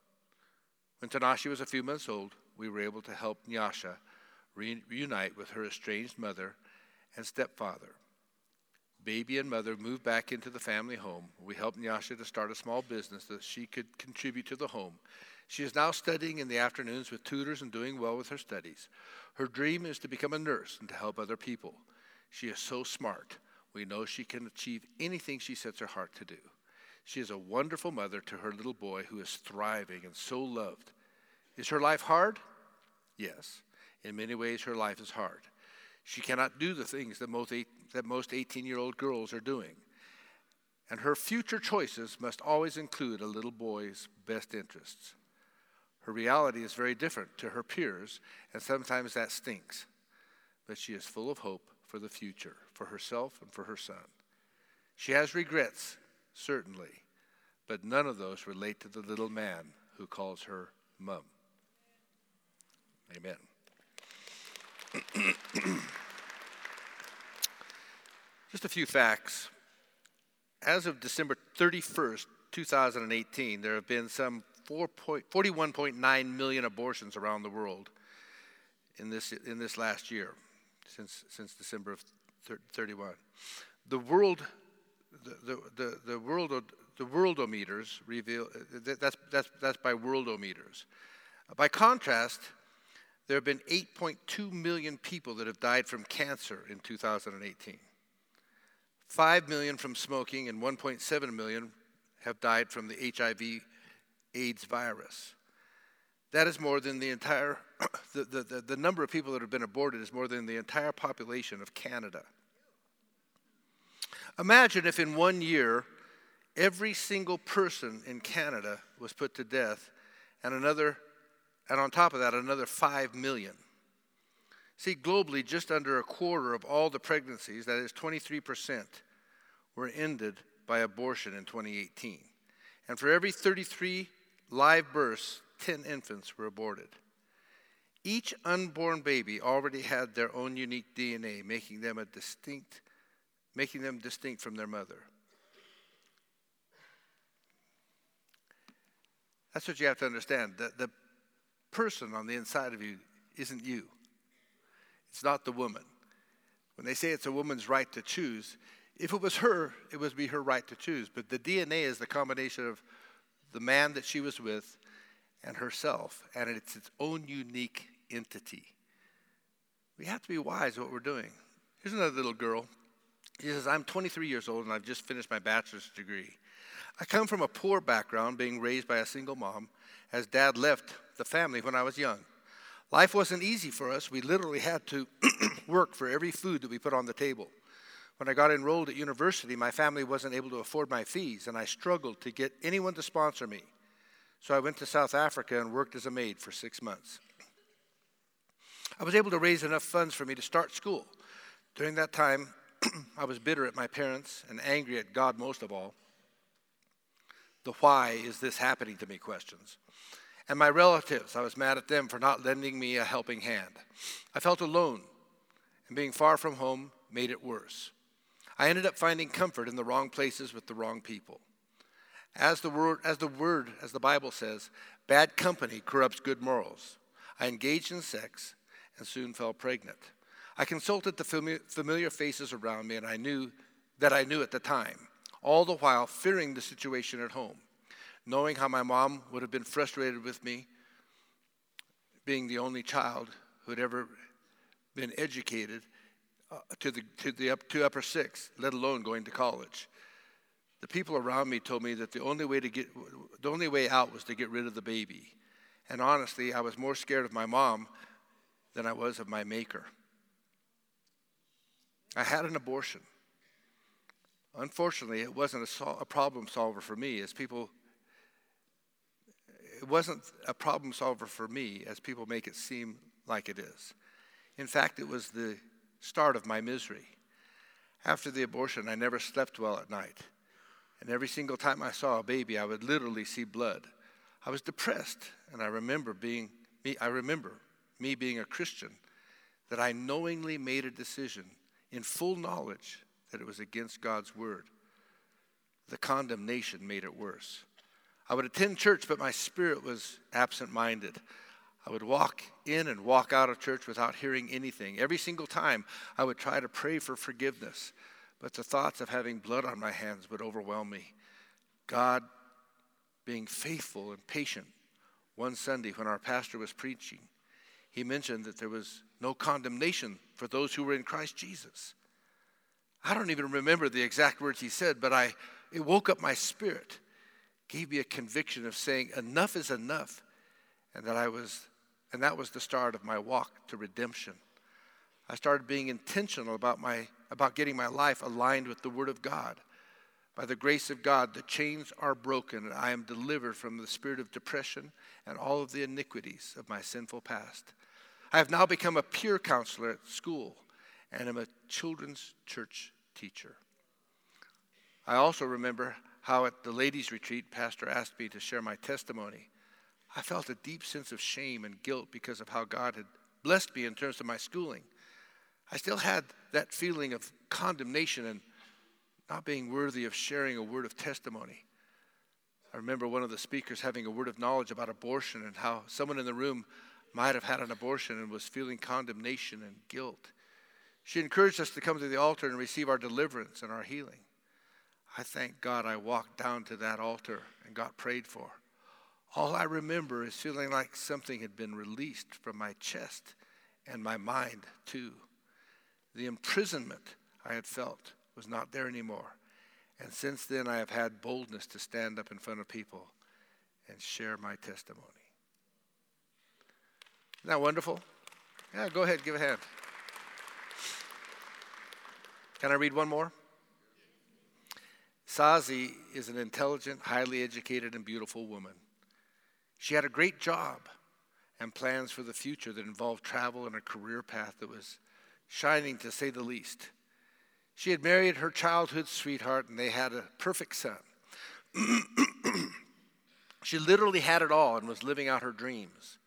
[1.01, 3.97] When Tinashe was a few months old, we were able to help Nyasha
[4.55, 6.55] reunite with her estranged mother
[7.17, 7.97] and stepfather.
[9.05, 11.25] Baby and mother moved back into the family home.
[11.45, 14.95] We helped Nyasha to start a small business that she could contribute to the home.
[15.49, 18.89] She is now studying in the afternoons with tutors and doing well with her studies.
[19.35, 21.75] Her dream is to become a nurse and to help other people.
[22.31, 23.39] She is so smart.
[23.75, 26.39] We know she can achieve anything she sets her heart to do.
[27.05, 30.93] She is a wonderful mother to her little boy who is thriving and so loved.
[31.57, 32.39] Is her life hard?
[33.19, 33.63] Yes.
[34.05, 35.41] In many ways, her life is hard.
[36.05, 39.41] She cannot do the things that most, eight, that most 18 year old girls are
[39.41, 39.77] doing.
[40.91, 45.15] And her future choices must always include a little boy's best interests.
[46.03, 48.21] Her reality is very different to her peers,
[48.53, 49.87] and sometimes that stinks.
[50.67, 54.05] But she is full of hope for the future, for herself and for her son.
[54.97, 55.97] She has regrets,
[56.35, 57.05] certainly,
[57.69, 61.23] but none of those relate to the little man who calls her mum.
[63.17, 63.37] Amen.
[68.51, 69.49] Just a few facts.
[70.65, 77.91] As of December 31st, 2018, there have been some 41.9 million abortions around the world
[78.99, 80.35] in this, in this last year,
[80.87, 82.05] since, since December of
[82.75, 83.15] 31.
[83.89, 84.45] The world,
[85.25, 86.51] the, the, the, world,
[86.99, 88.49] the worldometers reveal,
[88.85, 90.85] that's, that's, that's by worldometers.
[91.57, 92.41] By contrast,
[93.29, 97.79] there have been 8.2 million people that have died from cancer in 2018.
[99.09, 101.71] 5 million from smoking and 1.7 million
[102.25, 103.61] have died from the HIV
[104.35, 105.35] AIDS virus.
[106.33, 107.59] That is more than the entire,
[108.15, 110.93] the, the, the, number of people that have been aborted is more than the entire
[110.93, 112.23] population of Canada.
[114.39, 115.85] Imagine if in one year,
[116.57, 119.91] every single person in Canada was put to death,
[120.43, 120.97] and another,
[121.69, 123.55] and on top of that, another 5 million.
[124.77, 128.85] See, globally, just under a quarter of all the pregnancies, that is 23%,
[129.77, 132.19] were ended by abortion in 2018.
[132.89, 134.09] And for every 33
[134.51, 136.89] live births, 10 infants were aborted.
[138.05, 142.81] Each unborn baby already had their own unique DNA, making them a distinct,
[143.55, 144.99] making them distinct from their mother.
[149.55, 150.55] That's what you have to understand.
[150.59, 150.91] That the
[151.73, 152.99] person on the inside of you
[153.37, 153.85] isn't you.
[155.11, 155.83] It's not the woman.
[156.77, 158.57] When they say it's a woman's right to choose,
[158.99, 161.09] if it was her, it would be her right to choose.
[161.13, 162.83] But the DNA is the combination of
[163.53, 164.79] the man that she was with
[165.45, 168.65] and herself, and it's its own unique entity.
[169.99, 171.31] We have to be wise what we're doing.
[171.81, 172.67] Here's another little girl.
[173.41, 176.31] She says, I'm 23 years old and I've just finished my bachelor's degree.
[177.01, 179.69] I come from a poor background, being raised by a single mom,
[180.13, 182.19] as dad left the family when I was young.
[182.91, 184.11] Life wasn't easy for us.
[184.11, 185.07] We literally had to
[185.67, 187.49] work for every food that we put on the table.
[188.19, 191.57] When I got enrolled at university, my family wasn't able to afford my fees, and
[191.57, 193.63] I struggled to get anyone to sponsor me.
[194.41, 197.19] So I went to South Africa and worked as a maid for six months.
[199.01, 201.07] I was able to raise enough funds for me to start school.
[201.75, 202.53] During that time,
[203.19, 205.95] I was bitter at my parents and angry at God most of all.
[207.65, 209.79] The why is this happening to me questions.
[210.49, 213.79] And my relatives, I was mad at them for not lending me a helping hand.
[214.35, 215.03] I felt alone,
[215.89, 217.91] and being far from home made it worse.
[218.59, 221.41] I ended up finding comfort in the wrong places with the wrong people.
[222.35, 224.71] As the word, as the word, as the Bible says,
[225.07, 226.99] bad company corrupts good morals.
[227.39, 228.55] I engaged in sex
[228.99, 229.99] and soon fell pregnant.
[230.59, 233.53] I consulted the familiar faces around me, and I knew
[233.99, 235.09] that I knew at the time,
[235.43, 237.57] all the while fearing the situation at home,
[238.27, 240.67] knowing how my mom would have been frustrated with me,
[242.25, 243.31] being the only child
[243.65, 244.09] who had ever
[244.95, 245.83] been educated
[246.51, 249.89] uh, to the to the up to upper six, let alone going to college.
[250.81, 252.89] The people around me told me that the only way to get
[253.41, 255.33] the only way out was to get rid of the baby.
[255.89, 257.89] And honestly, I was more scared of my mom
[258.75, 259.85] than I was of my maker.
[262.15, 263.01] I had an abortion.
[264.57, 267.71] Unfortunately, it wasn't a, sol- a, problem solver for me, as people.
[269.81, 273.95] It wasn't a problem solver for me, as people make it seem like it is.
[274.59, 275.57] In fact, it was the
[276.01, 277.07] start of my misery.
[278.05, 280.19] After the abortion, I never slept well at night.
[281.01, 283.87] And every single time I saw a baby, I would literally see blood.
[284.45, 286.51] I was depressed, and I remember being
[286.85, 287.61] me, I remember
[287.99, 288.97] me being a Christian,
[289.71, 291.45] that I knowingly made a decision
[291.91, 292.99] in full knowledge
[293.33, 294.67] that it was against God's word.
[295.89, 297.65] The condemnation made it worse.
[298.29, 301.17] I would attend church, but my spirit was absent minded.
[301.87, 305.01] I would walk in and walk out of church without hearing anything.
[305.01, 305.85] Every single time,
[306.17, 307.93] I would try to pray for forgiveness,
[308.41, 311.13] but the thoughts of having blood on my hands would overwhelm me.
[311.89, 312.23] God,
[313.25, 314.67] being faithful and patient,
[315.35, 317.19] one Sunday when our pastor was preaching,
[317.91, 321.95] he mentioned that there was no condemnation for those who were in Christ Jesus.
[323.05, 325.35] I don't even remember the exact words he said, but I,
[325.73, 326.99] it woke up my spirit,
[327.69, 330.23] gave me a conviction of saying, enough is enough.
[330.95, 331.67] And that I was,
[332.13, 334.35] and that was the start of my walk to redemption.
[335.29, 339.23] I started being intentional about my, about getting my life aligned with the Word of
[339.23, 339.57] God.
[340.35, 343.87] By the grace of God, the chains are broken, and I am delivered from the
[343.87, 344.93] spirit of depression
[345.27, 347.73] and all of the iniquities of my sinful past.
[348.33, 350.57] I have now become a peer counselor at school
[351.13, 353.57] and am a children's church teacher.
[355.07, 359.51] I also remember how at the ladies' retreat, Pastor asked me to share my testimony.
[360.17, 363.07] I felt a deep sense of shame and guilt because of how God had
[363.43, 364.83] blessed me in terms of my schooling.
[365.71, 368.41] I still had that feeling of condemnation and
[369.29, 371.65] not being worthy of sharing a word of testimony.
[372.73, 375.83] I remember one of the speakers having a word of knowledge about abortion and how
[375.87, 376.65] someone in the room
[377.15, 380.31] might have had an abortion and was feeling condemnation and guilt.
[381.05, 384.21] She encouraged us to come to the altar and receive our deliverance and our healing.
[385.19, 388.51] I thank God I walked down to that altar and got prayed for.
[389.35, 393.35] All I remember is feeling like something had been released from my chest
[393.87, 395.13] and my mind, too.
[396.15, 399.37] The imprisonment I had felt was not there anymore.
[399.99, 403.07] And since then, I have had boldness to stand up in front of people
[403.89, 405.07] and share my testimony.
[407.41, 408.01] Isn't that wonderful?
[408.75, 409.59] Yeah, go ahead, give a hand.
[412.63, 413.33] Can I read one more?
[415.27, 418.75] Sazi is an intelligent, highly educated, and beautiful woman.
[419.79, 420.79] She had a great job
[421.59, 424.99] and plans for the future that involved travel and a career path that was
[425.49, 426.91] shining, to say the least.
[427.75, 430.99] She had married her childhood sweetheart, and they had a perfect son.
[433.65, 436.19] she literally had it all and was living out her dreams.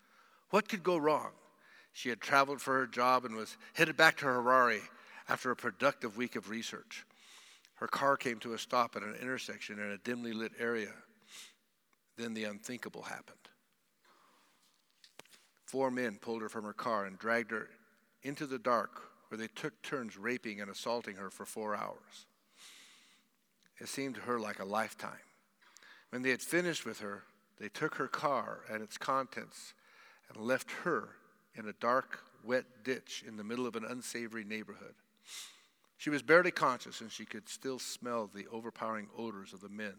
[0.50, 1.32] What could go wrong?
[1.94, 4.82] She had traveled for her job and was headed back to Harare
[5.28, 7.06] after a productive week of research.
[7.76, 10.94] Her car came to a stop at an intersection in a dimly lit area.
[12.18, 13.38] Then the unthinkable happened.
[15.66, 17.70] Four men pulled her from her car and dragged her
[18.24, 22.28] into the dark where they took turns raping and assaulting her for four hours.
[23.80, 25.12] It seemed to her like a lifetime.
[26.12, 27.24] When they had finished with her,
[27.60, 29.74] they took her car and its contents
[30.30, 31.10] and left her
[31.56, 34.94] in a dark, wet ditch in the middle of an unsavory neighborhood.
[35.98, 39.96] She was barely conscious, and she could still smell the overpowering odors of the men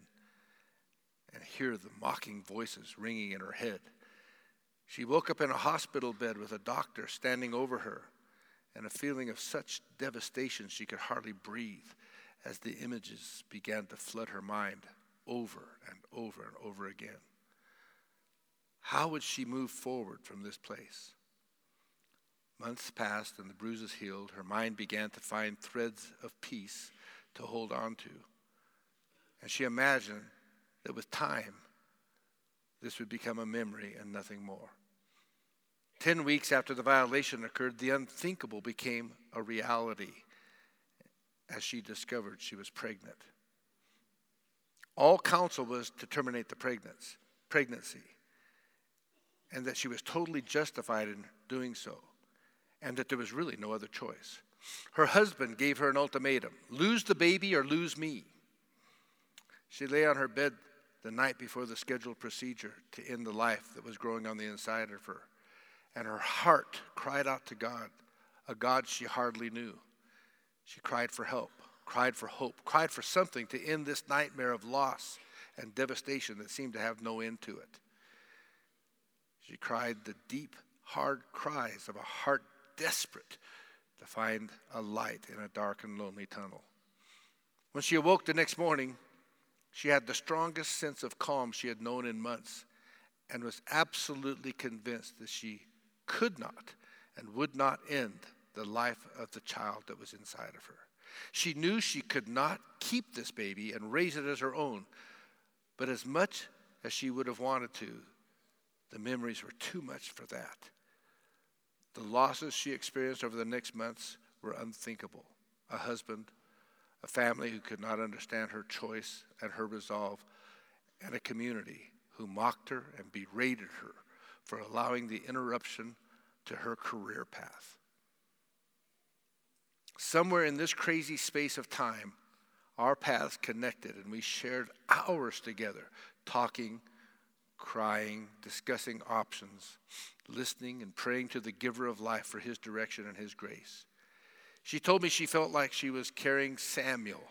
[1.33, 3.79] and hear the mocking voices ringing in her head.
[4.85, 8.03] She woke up in a hospital bed with a doctor standing over her
[8.75, 11.91] and a feeling of such devastation she could hardly breathe
[12.45, 14.83] as the images began to flood her mind
[15.27, 17.19] over and over and over again.
[18.79, 21.11] How would she move forward from this place?
[22.59, 24.31] Months passed and the bruises healed.
[24.31, 26.91] Her mind began to find threads of peace
[27.35, 28.09] to hold on to.
[29.41, 30.25] And she imagined
[30.83, 31.53] that with time,
[32.81, 34.69] this would become a memory and nothing more.
[35.99, 40.13] Ten weeks after the violation occurred, the unthinkable became a reality
[41.49, 43.17] as she discovered she was pregnant.
[44.95, 46.81] All counsel was to terminate the
[47.49, 48.03] pregnancy,
[49.51, 51.99] and that she was totally justified in doing so,
[52.81, 54.39] and that there was really no other choice.
[54.93, 58.25] Her husband gave her an ultimatum lose the baby or lose me.
[59.69, 60.53] She lay on her bed
[61.03, 64.45] the night before the scheduled procedure to end the life that was growing on the
[64.45, 65.21] inside of her,
[65.95, 67.89] and her heart cried out to God,
[68.47, 69.77] a God she hardly knew.
[70.65, 71.51] She cried for help,
[71.85, 75.19] cried for hope, cried for something to end this nightmare of loss
[75.57, 77.79] and devastation that seemed to have no end to it.
[79.41, 82.43] She cried the deep, hard cries of a heart
[82.77, 83.37] desperate
[83.99, 86.63] to find a light in a dark and lonely tunnel.
[87.73, 88.95] When she awoke the next morning,
[89.71, 92.65] she had the strongest sense of calm she had known in months
[93.29, 95.61] and was absolutely convinced that she
[96.05, 96.73] could not
[97.17, 98.19] and would not end
[98.55, 100.79] the life of the child that was inside of her.
[101.31, 104.85] She knew she could not keep this baby and raise it as her own,
[105.77, 106.47] but as much
[106.83, 107.99] as she would have wanted to,
[108.91, 110.57] the memories were too much for that.
[111.97, 115.25] The losses she experienced over the next months were unthinkable.
[115.71, 116.25] A husband,
[117.03, 120.23] a family who could not understand her choice and her resolve,
[121.01, 123.95] and a community who mocked her and berated her
[124.45, 125.95] for allowing the interruption
[126.45, 127.77] to her career path.
[129.97, 132.13] Somewhere in this crazy space of time,
[132.77, 135.89] our paths connected and we shared hours together,
[136.27, 136.79] talking,
[137.57, 139.79] crying, discussing options,
[140.27, 143.85] listening, and praying to the giver of life for his direction and his grace.
[144.63, 147.23] She told me she felt like she was carrying Samuel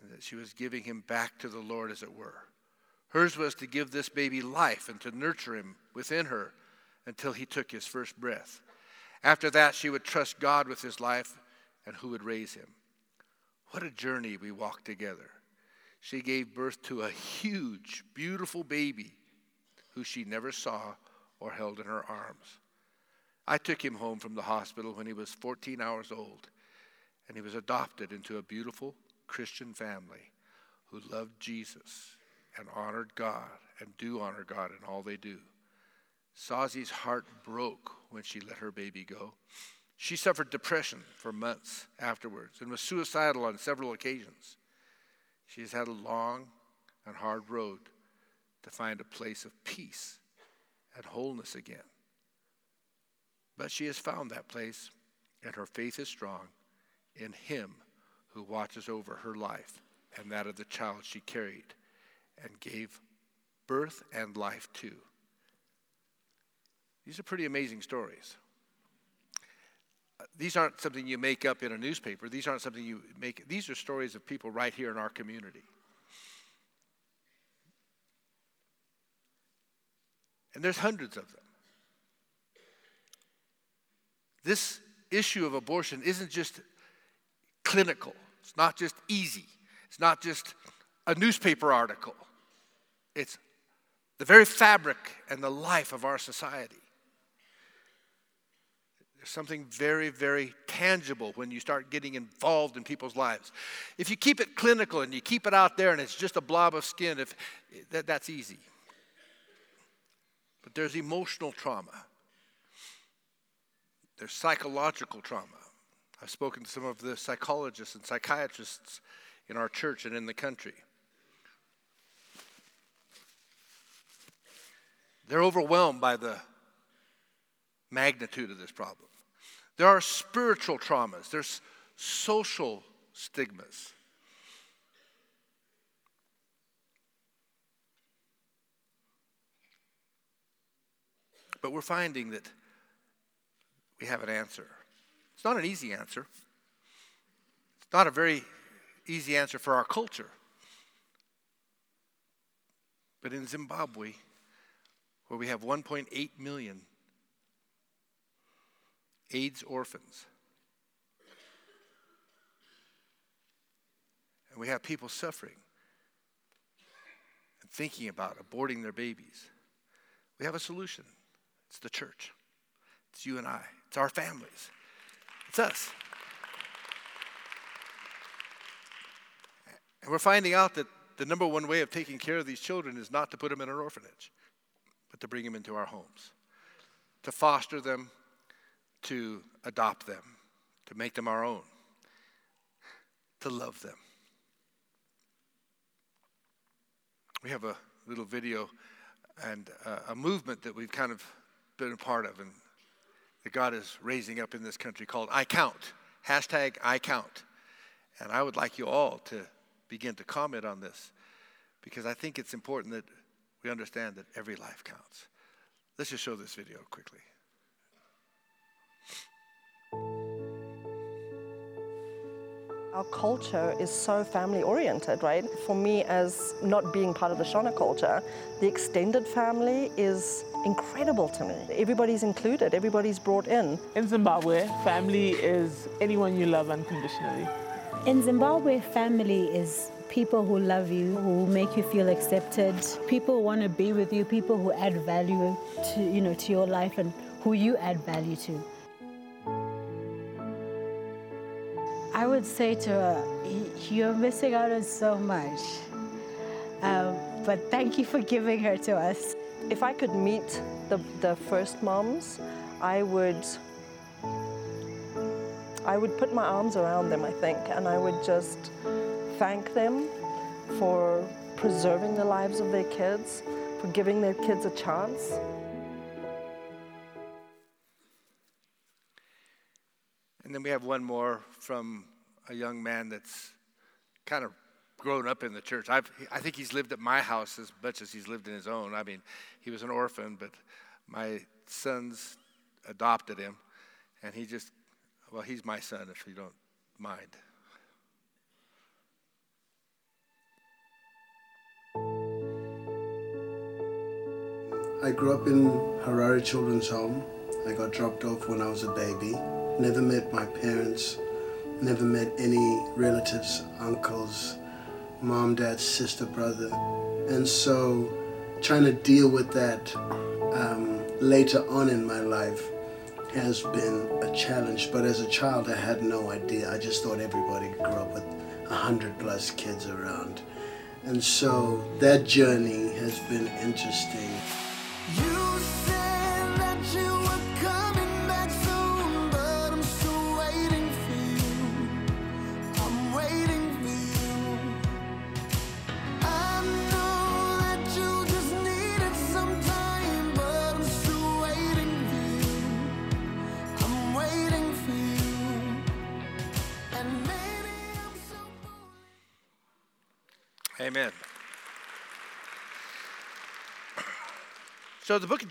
[0.00, 2.34] and that she was giving him back to the Lord, as it were.
[3.08, 6.52] Hers was to give this baby life and to nurture him within her
[7.06, 8.60] until he took his first breath.
[9.22, 11.38] After that, she would trust God with his life
[11.86, 12.68] and who would raise him.
[13.70, 15.30] What a journey we walked together.
[16.00, 19.14] She gave birth to a huge, beautiful baby
[19.94, 20.94] who she never saw
[21.44, 22.58] or held in her arms.
[23.46, 26.48] I took him home from the hospital when he was 14 hours old,
[27.28, 28.94] and he was adopted into a beautiful
[29.26, 30.32] Christian family
[30.86, 32.16] who loved Jesus
[32.56, 35.36] and honored God and do honor God in all they do.
[36.34, 39.34] Sazi's heart broke when she let her baby go.
[39.98, 44.56] She suffered depression for months afterwards and was suicidal on several occasions.
[45.46, 46.46] She has had a long
[47.06, 47.80] and hard road
[48.62, 50.20] to find a place of peace
[50.96, 51.78] and wholeness again.
[53.56, 54.90] But she has found that place,
[55.44, 56.48] and her faith is strong
[57.16, 57.76] in Him
[58.32, 59.80] who watches over her life
[60.16, 61.74] and that of the child she carried
[62.42, 63.00] and gave
[63.66, 64.92] birth and life to.
[67.06, 68.36] These are pretty amazing stories.
[70.36, 72.28] These aren't something you make up in a newspaper.
[72.28, 73.46] These aren't something you make.
[73.48, 75.62] These are stories of people right here in our community.
[80.54, 81.40] And there's hundreds of them.
[84.44, 84.80] This
[85.10, 86.60] issue of abortion isn't just
[87.64, 89.46] clinical, it's not just easy,
[89.88, 90.54] it's not just
[91.06, 92.14] a newspaper article.
[93.14, 93.38] It's
[94.18, 94.96] the very fabric
[95.30, 96.76] and the life of our society.
[99.16, 103.52] There's something very, very tangible when you start getting involved in people's lives.
[103.96, 106.42] If you keep it clinical and you keep it out there and it's just a
[106.42, 107.34] blob of skin, if,
[107.90, 108.58] that, that's easy.
[110.64, 112.06] But there's emotional trauma.
[114.18, 115.46] There's psychological trauma.
[116.22, 119.00] I've spoken to some of the psychologists and psychiatrists
[119.48, 120.72] in our church and in the country.
[125.28, 126.36] They're overwhelmed by the
[127.90, 129.08] magnitude of this problem.
[129.76, 131.60] There are spiritual traumas, there's
[131.96, 133.93] social stigmas.
[141.64, 142.46] But we're finding that
[143.98, 144.66] we have an answer.
[145.34, 146.26] It's not an easy answer.
[147.80, 148.42] It's not a very
[149.06, 150.28] easy answer for our culture.
[153.22, 154.12] But in Zimbabwe,
[155.28, 156.82] where we have 1.8 million
[159.32, 160.26] AIDS orphans,
[164.52, 165.56] and we have people suffering
[167.62, 169.46] and thinking about aborting their babies,
[170.38, 171.04] we have a solution.
[171.74, 172.30] It's the church.
[173.12, 173.60] It's you and I.
[173.88, 174.70] It's our families.
[175.48, 175.90] It's us.
[180.00, 182.96] And we're finding out that the number one way of taking care of these children
[182.96, 184.30] is not to put them in an orphanage,
[185.10, 186.30] but to bring them into our homes,
[187.24, 188.08] to foster them,
[189.02, 190.22] to adopt them,
[190.86, 191.62] to make them our own,
[193.40, 193.96] to love them.
[197.42, 197.74] We have a
[198.06, 198.70] little video
[199.42, 201.26] and uh, a movement that we've kind of
[201.76, 202.50] been a part of and
[203.42, 205.92] that God is raising up in this country called I Count.
[206.26, 207.44] Hashtag I Count.
[208.20, 209.46] And I would like you all to
[209.88, 211.10] begin to comment on this
[211.82, 213.04] because I think it's important that
[213.62, 215.28] we understand that every life counts.
[215.98, 217.20] Let's just show this video quickly.
[222.94, 225.44] Our culture is so family oriented, right?
[225.66, 228.22] For me, as not being part of the Shona culture,
[228.60, 231.54] the extended family is incredible to me.
[231.70, 233.78] Everybody's included, everybody's brought in.
[233.94, 237.46] In Zimbabwe, family is anyone you love unconditionally.
[238.06, 242.74] In Zimbabwe, family is people who love you, who make you feel accepted,
[243.08, 245.56] people who want to be with you, people who add value
[245.94, 247.12] to, you know, to your life and
[247.42, 248.62] who you add value to.
[252.14, 253.24] I would say to her,
[253.90, 255.60] You're missing out on so much.
[256.82, 259.34] Um, but thank you for giving her to us.
[259.70, 262.40] If I could meet the, the first moms,
[262.80, 263.44] I would
[265.86, 268.70] I would put my arms around them, I think, and I would just
[269.38, 270.08] thank them
[270.78, 271.22] for
[271.56, 273.42] preserving the lives of their kids,
[273.80, 275.32] for giving their kids a chance.
[280.44, 282.06] And then we have one more from
[282.48, 283.52] a young man that's
[284.24, 284.52] kind of
[285.04, 285.90] grown up in the church.
[285.90, 288.66] I've, I think he's lived at my house as much as he's lived in his
[288.66, 288.94] own.
[288.94, 289.20] I mean,
[289.60, 290.50] he was an orphan, but
[291.06, 292.38] my sons
[292.88, 293.56] adopted him,
[294.22, 294.72] and he just,
[295.30, 296.54] well, he's my son, if you don't
[296.98, 297.36] mind.
[305.04, 305.68] I grew up in
[306.06, 307.22] Harare Children's Home.
[307.68, 309.32] I got dropped off when I was a baby.
[309.78, 311.18] Never met my parents,
[311.82, 314.56] never met any relatives, uncles,
[315.24, 316.68] mom, dad, sister, brother.
[317.28, 318.12] And so
[318.60, 319.94] trying to deal with that
[320.52, 322.62] um, later on in my life
[323.34, 324.92] has been a challenge.
[324.92, 326.72] But as a child, I had no idea.
[326.72, 328.24] I just thought everybody grew up with
[328.70, 330.42] a hundred plus kids around.
[331.04, 334.30] And so that journey has been interesting.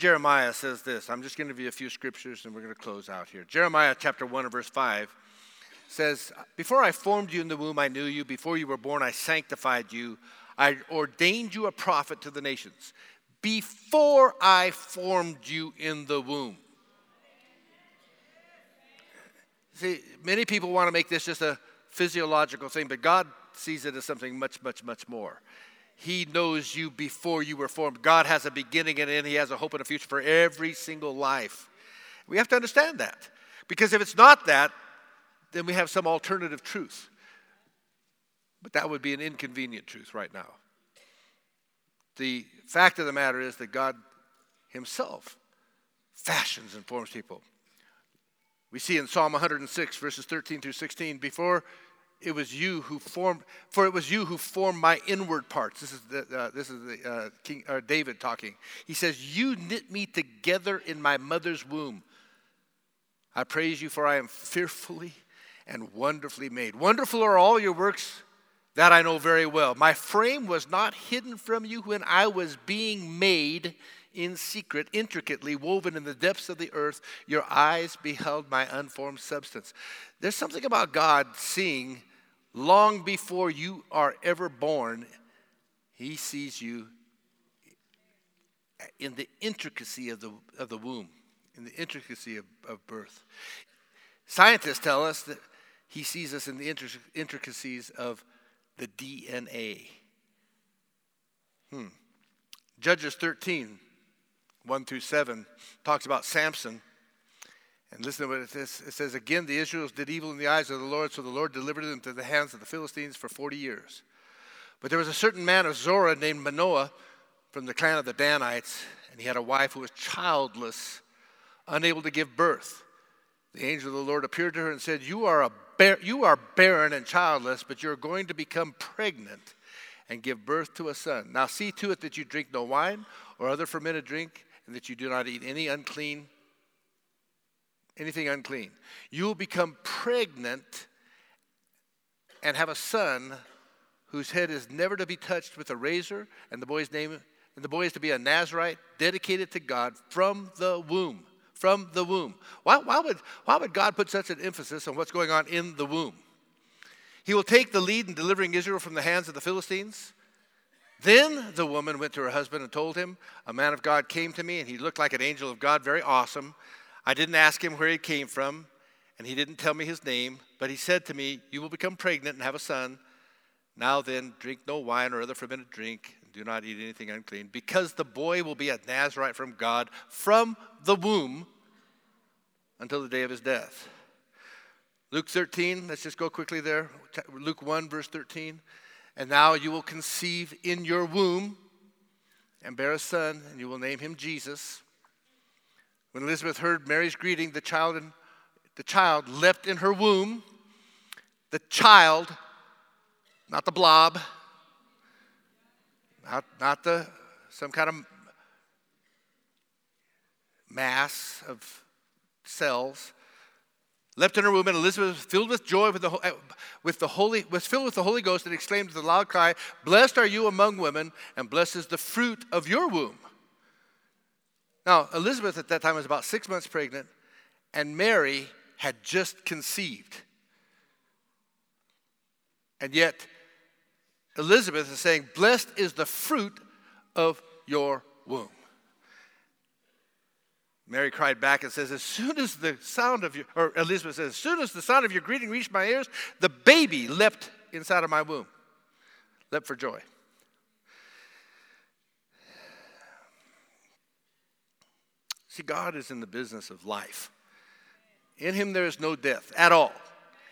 [0.03, 1.09] Jeremiah says this.
[1.09, 3.29] I'm just going to give you a few scriptures and we're going to close out
[3.29, 3.45] here.
[3.45, 5.07] Jeremiah chapter 1 and verse 5
[5.87, 8.25] says, Before I formed you in the womb, I knew you.
[8.25, 10.17] Before you were born, I sanctified you.
[10.57, 12.91] I ordained you a prophet to the nations.
[13.41, 16.57] Before I formed you in the womb.
[19.75, 21.57] See, many people want to make this just a
[21.91, 25.39] physiological thing, but God sees it as something much, much, much more.
[25.95, 28.01] He knows you before you were formed.
[28.01, 29.27] God has a beginning and end.
[29.27, 31.69] He has a hope and a future for every single life.
[32.27, 33.29] We have to understand that.
[33.67, 34.71] Because if it's not that,
[35.51, 37.09] then we have some alternative truth.
[38.61, 40.53] But that would be an inconvenient truth right now.
[42.17, 43.95] The fact of the matter is that God
[44.69, 45.37] Himself
[46.15, 47.41] fashions and forms people.
[48.71, 51.63] We see in Psalm 106, verses 13 through 16, before
[52.23, 55.81] it was you who formed, for it was you who formed my inward parts.
[55.81, 58.55] This is, the, uh, this is the, uh, King, uh, David talking.
[58.85, 62.03] He says, You knit me together in my mother's womb.
[63.35, 65.13] I praise you, for I am fearfully
[65.65, 66.75] and wonderfully made.
[66.75, 68.21] Wonderful are all your works,
[68.75, 69.75] that I know very well.
[69.75, 73.75] My frame was not hidden from you when I was being made
[74.13, 77.01] in secret, intricately woven in the depths of the earth.
[77.27, 79.73] Your eyes beheld my unformed substance.
[80.19, 82.01] There's something about God seeing
[82.53, 85.05] long before you are ever born,
[85.93, 86.87] He sees you
[88.99, 91.09] in the intricacy of the, of the womb,
[91.57, 93.23] in the intricacy of, of birth.
[94.25, 95.39] Scientists tell us that
[95.87, 96.73] He sees us in the
[97.15, 98.23] intricacies of
[98.77, 99.87] the DNA.
[101.71, 101.87] Hmm.
[102.79, 103.79] Judges 13,
[104.65, 105.45] 1 through 7,
[105.83, 106.81] talks about Samson.
[107.95, 108.81] And listen to what it says.
[108.87, 111.29] It says, Again, the Israelites did evil in the eyes of the Lord, so the
[111.29, 114.01] Lord delivered them to the hands of the Philistines for 40 years.
[114.81, 116.91] But there was a certain man of Zorah named Manoah
[117.51, 121.01] from the clan of the Danites, and he had a wife who was childless,
[121.67, 122.83] unable to give birth.
[123.53, 126.23] The angel of the Lord appeared to her and said, You are, a bar- you
[126.23, 129.53] are barren and childless, but you're going to become pregnant
[130.09, 131.29] and give birth to a son.
[131.31, 133.05] Now see to it that you drink no wine
[133.37, 136.27] or other fermented drink, and that you do not eat any unclean
[137.97, 138.71] anything unclean.
[139.11, 140.87] You will become pregnant
[142.41, 143.33] and have a son
[144.07, 147.19] whose head is never to be touched with a razor, and the boy's name
[147.55, 151.23] and the boy is to be a Nazarite dedicated to God from the womb.
[151.53, 152.35] From the womb.
[152.63, 155.75] Why, why, would, why would God put such an emphasis on what's going on in
[155.75, 156.15] the womb?
[157.23, 160.13] He will take the lead in delivering Israel from the hands of the Philistines.
[161.03, 164.33] Then the woman went to her husband and told him, A man of God came
[164.33, 166.55] to me, and he looked like an angel of God, very awesome.
[167.05, 168.67] I didn't ask him where he came from,
[169.17, 171.95] and he didn't tell me his name, but he said to me, You will become
[171.95, 172.97] pregnant and have a son.
[173.75, 177.49] Now then, drink no wine or other fermented drink, and do not eat anything unclean,
[177.51, 181.47] because the boy will be a Nazarite from God from the womb
[182.79, 183.89] until the day of his death.
[185.11, 186.89] Luke 13, let's just go quickly there.
[187.31, 188.59] Luke 1, verse 13.
[189.15, 191.55] And now you will conceive in your womb
[192.63, 194.81] and bear a son, and you will name him Jesus.
[196.13, 198.13] When Elizabeth heard Mary's greeting, the child, in,
[198.75, 200.43] the child leapt in her womb.
[201.49, 202.35] The child,
[203.49, 204.19] not the blob,
[206.23, 207.07] not, not the
[207.49, 207.95] some kind of
[210.69, 211.83] mass of
[212.43, 213.13] cells,
[214.15, 216.31] leapt in her womb, and Elizabeth was filled with joy with the, uh,
[216.83, 219.55] with the Holy, was filled with the Holy Ghost and exclaimed with a loud cry,
[219.83, 223.17] Blessed are you among women, and blessed is the fruit of your womb.
[224.85, 227.07] Now, Elizabeth at that time was about six months pregnant,
[227.73, 230.21] and Mary had just conceived.
[232.81, 233.25] And yet,
[234.37, 236.59] Elizabeth is saying, Blessed is the fruit
[237.15, 238.49] of your womb.
[240.87, 244.29] Mary cried back and says, As soon as the sound of your, or Elizabeth says,
[244.29, 246.09] As soon as the sound of your greeting reached my ears,
[246.41, 248.47] the baby leapt inside of my womb,
[249.49, 250.01] leapt for joy.
[255.53, 257.29] See, God is in the business of life.
[258.39, 259.91] In him there is no death at all.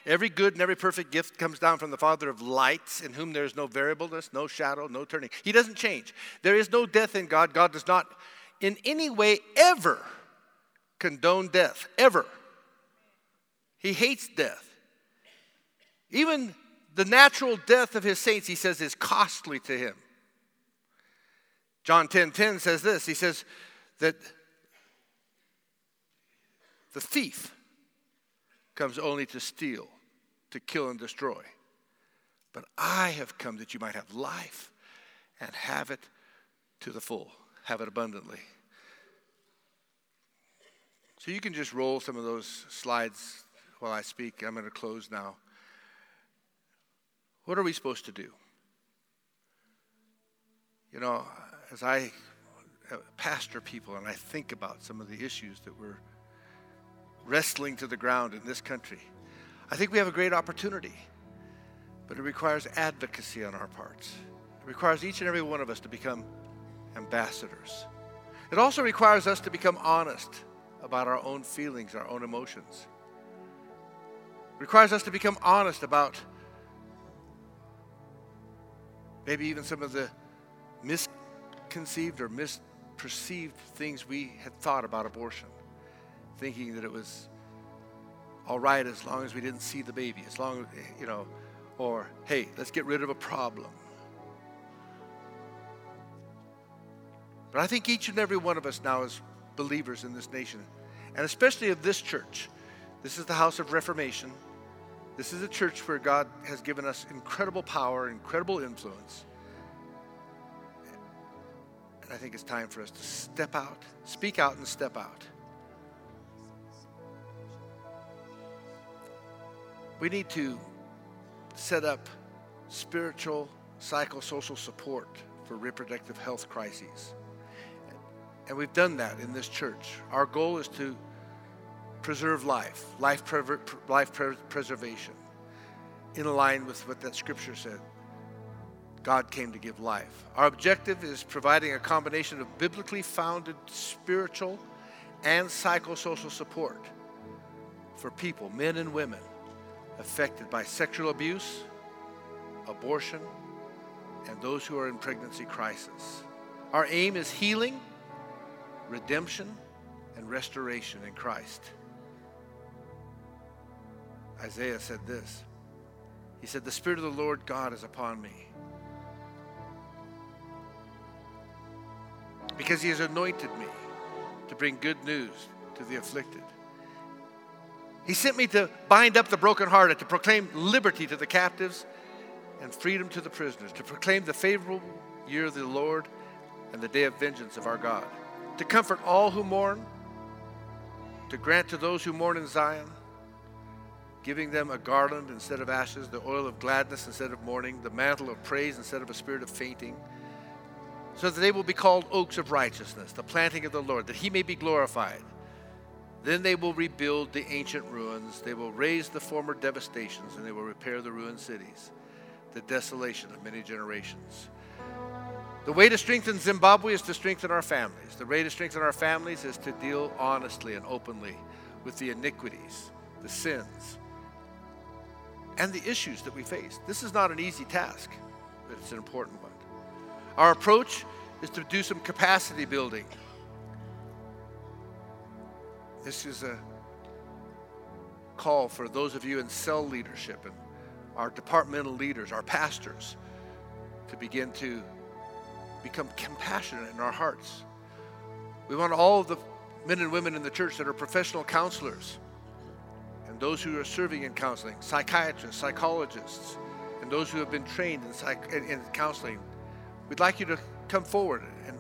[0.06, 3.34] Every good and every perfect gift comes down from the Father of lights, in whom
[3.34, 5.32] there is no variableness, no shadow, no turning.
[5.44, 6.14] He doesn't change.
[6.44, 7.52] There is no death in God.
[7.52, 8.06] God does not
[8.60, 10.06] in any way ever
[11.00, 12.28] condone death, ever.
[13.80, 14.70] He hates death.
[16.12, 16.54] Even
[16.94, 19.96] the natural death of his saints, he says, is costly to him.
[21.84, 23.46] John 10 10 says this He says
[23.98, 24.16] that
[26.94, 27.56] the thief
[28.76, 29.88] comes only to steal,
[30.52, 31.42] to kill, and destroy.
[32.54, 34.72] But I have come that you might have life
[35.40, 36.02] and have it
[36.82, 37.32] to the full,
[37.66, 38.40] have it abundantly.
[41.20, 43.44] So you can just roll some of those slides
[43.80, 44.44] while I speak.
[44.44, 45.36] I'm going to close now.
[47.46, 48.32] What are we supposed to do?
[50.92, 51.24] You know,
[51.72, 52.12] as I
[52.92, 56.00] uh, pastor people and I think about some of the issues that we're
[57.26, 59.00] wrestling to the ground in this country.
[59.70, 60.94] I think we have a great opportunity,
[62.08, 64.14] but it requires advocacy on our parts.
[64.62, 66.26] It requires each and every one of us to become
[66.96, 67.86] ambassadors.
[68.52, 70.44] It also requires us to become honest
[70.84, 72.88] about our own feelings, our own emotions.
[74.58, 76.20] It requires us to become honest about
[79.26, 80.10] maybe even some of the
[80.84, 85.48] misconceived or misperceived things we had thought about abortion
[86.38, 87.28] thinking that it was
[88.48, 91.28] all right as long as we didn't see the baby, as long as, you know,
[91.78, 93.70] or hey, let's get rid of a problem.
[97.52, 99.22] But I think each and every one of us now, as
[99.56, 100.66] believers in this nation,
[101.16, 102.50] and especially of this church,
[103.04, 104.32] This is the house of Reformation.
[105.18, 109.26] This is a church where God has given us incredible power, incredible influence.
[112.04, 115.24] And I think it's time for us to step out, speak out, and step out.
[120.02, 120.60] We need to
[121.54, 122.10] set up
[122.70, 123.48] spiritual,
[123.80, 125.08] psychosocial support
[125.46, 127.14] for reproductive health crises.
[128.48, 129.94] And we've done that in this church.
[130.12, 130.98] Our goal is to
[132.02, 135.14] preserve life, life, prever- life pre- preservation,
[136.16, 137.80] in line with what that scripture said.
[139.04, 140.26] God came to give life.
[140.36, 144.58] Our objective is providing a combination of biblically founded spiritual
[145.24, 146.88] and psychosocial support
[147.98, 149.20] for people, men and women,
[150.00, 151.64] affected by sexual abuse,
[152.68, 153.22] abortion,
[154.28, 156.24] and those who are in pregnancy crisis.
[156.74, 157.80] Our aim is healing,
[158.90, 159.56] redemption,
[160.16, 161.62] and restoration in Christ.
[164.42, 165.44] Isaiah said this
[166.40, 168.48] He said, The Spirit of the Lord God is upon me.
[172.58, 173.66] Because he has anointed me
[174.50, 175.32] to bring good news
[175.76, 176.44] to the afflicted.
[178.06, 181.86] He sent me to bind up the brokenhearted, to proclaim liberty to the captives
[182.62, 184.82] and freedom to the prisoners, to proclaim the favorable
[185.28, 186.08] year of the Lord
[186.74, 188.06] and the day of vengeance of our God,
[188.58, 189.86] to comfort all who mourn,
[191.30, 192.90] to grant to those who mourn in Zion,
[194.24, 197.90] giving them a garland instead of ashes, the oil of gladness instead of mourning, the
[197.90, 199.96] mantle of praise instead of a spirit of fainting,
[201.16, 204.16] so that they will be called oaks of righteousness, the planting of the Lord, that
[204.16, 205.24] he may be glorified.
[206.24, 210.52] Then they will rebuild the ancient ruins, they will raise the former devastations, and they
[210.52, 211.92] will repair the ruined cities,
[212.54, 214.50] the desolation of many generations.
[215.66, 218.16] The way to strengthen Zimbabwe is to strengthen our families.
[218.18, 221.38] The way to strengthen our families is to deal honestly and openly
[221.84, 222.92] with the iniquities,
[223.22, 223.98] the sins,
[225.58, 226.80] and the issues that we face.
[226.88, 228.10] This is not an easy task,
[228.68, 229.52] but it's an important one.
[230.38, 231.06] Our approach
[231.42, 233.06] is to do some capacity building.
[236.04, 236.58] This is a
[238.38, 240.54] call for those of you in cell leadership and
[241.16, 243.18] our departmental leaders, our pastors,
[244.08, 244.82] to begin to
[245.84, 247.64] become compassionate in our hearts.
[248.68, 249.38] We want all of the
[249.86, 252.18] men and women in the church that are professional counselors
[253.28, 256.58] and those who are serving in counseling, psychiatrists, psychologists,
[257.02, 259.40] and those who have been trained in, psych- in, in counseling.
[260.10, 261.78] We'd like you to come forward and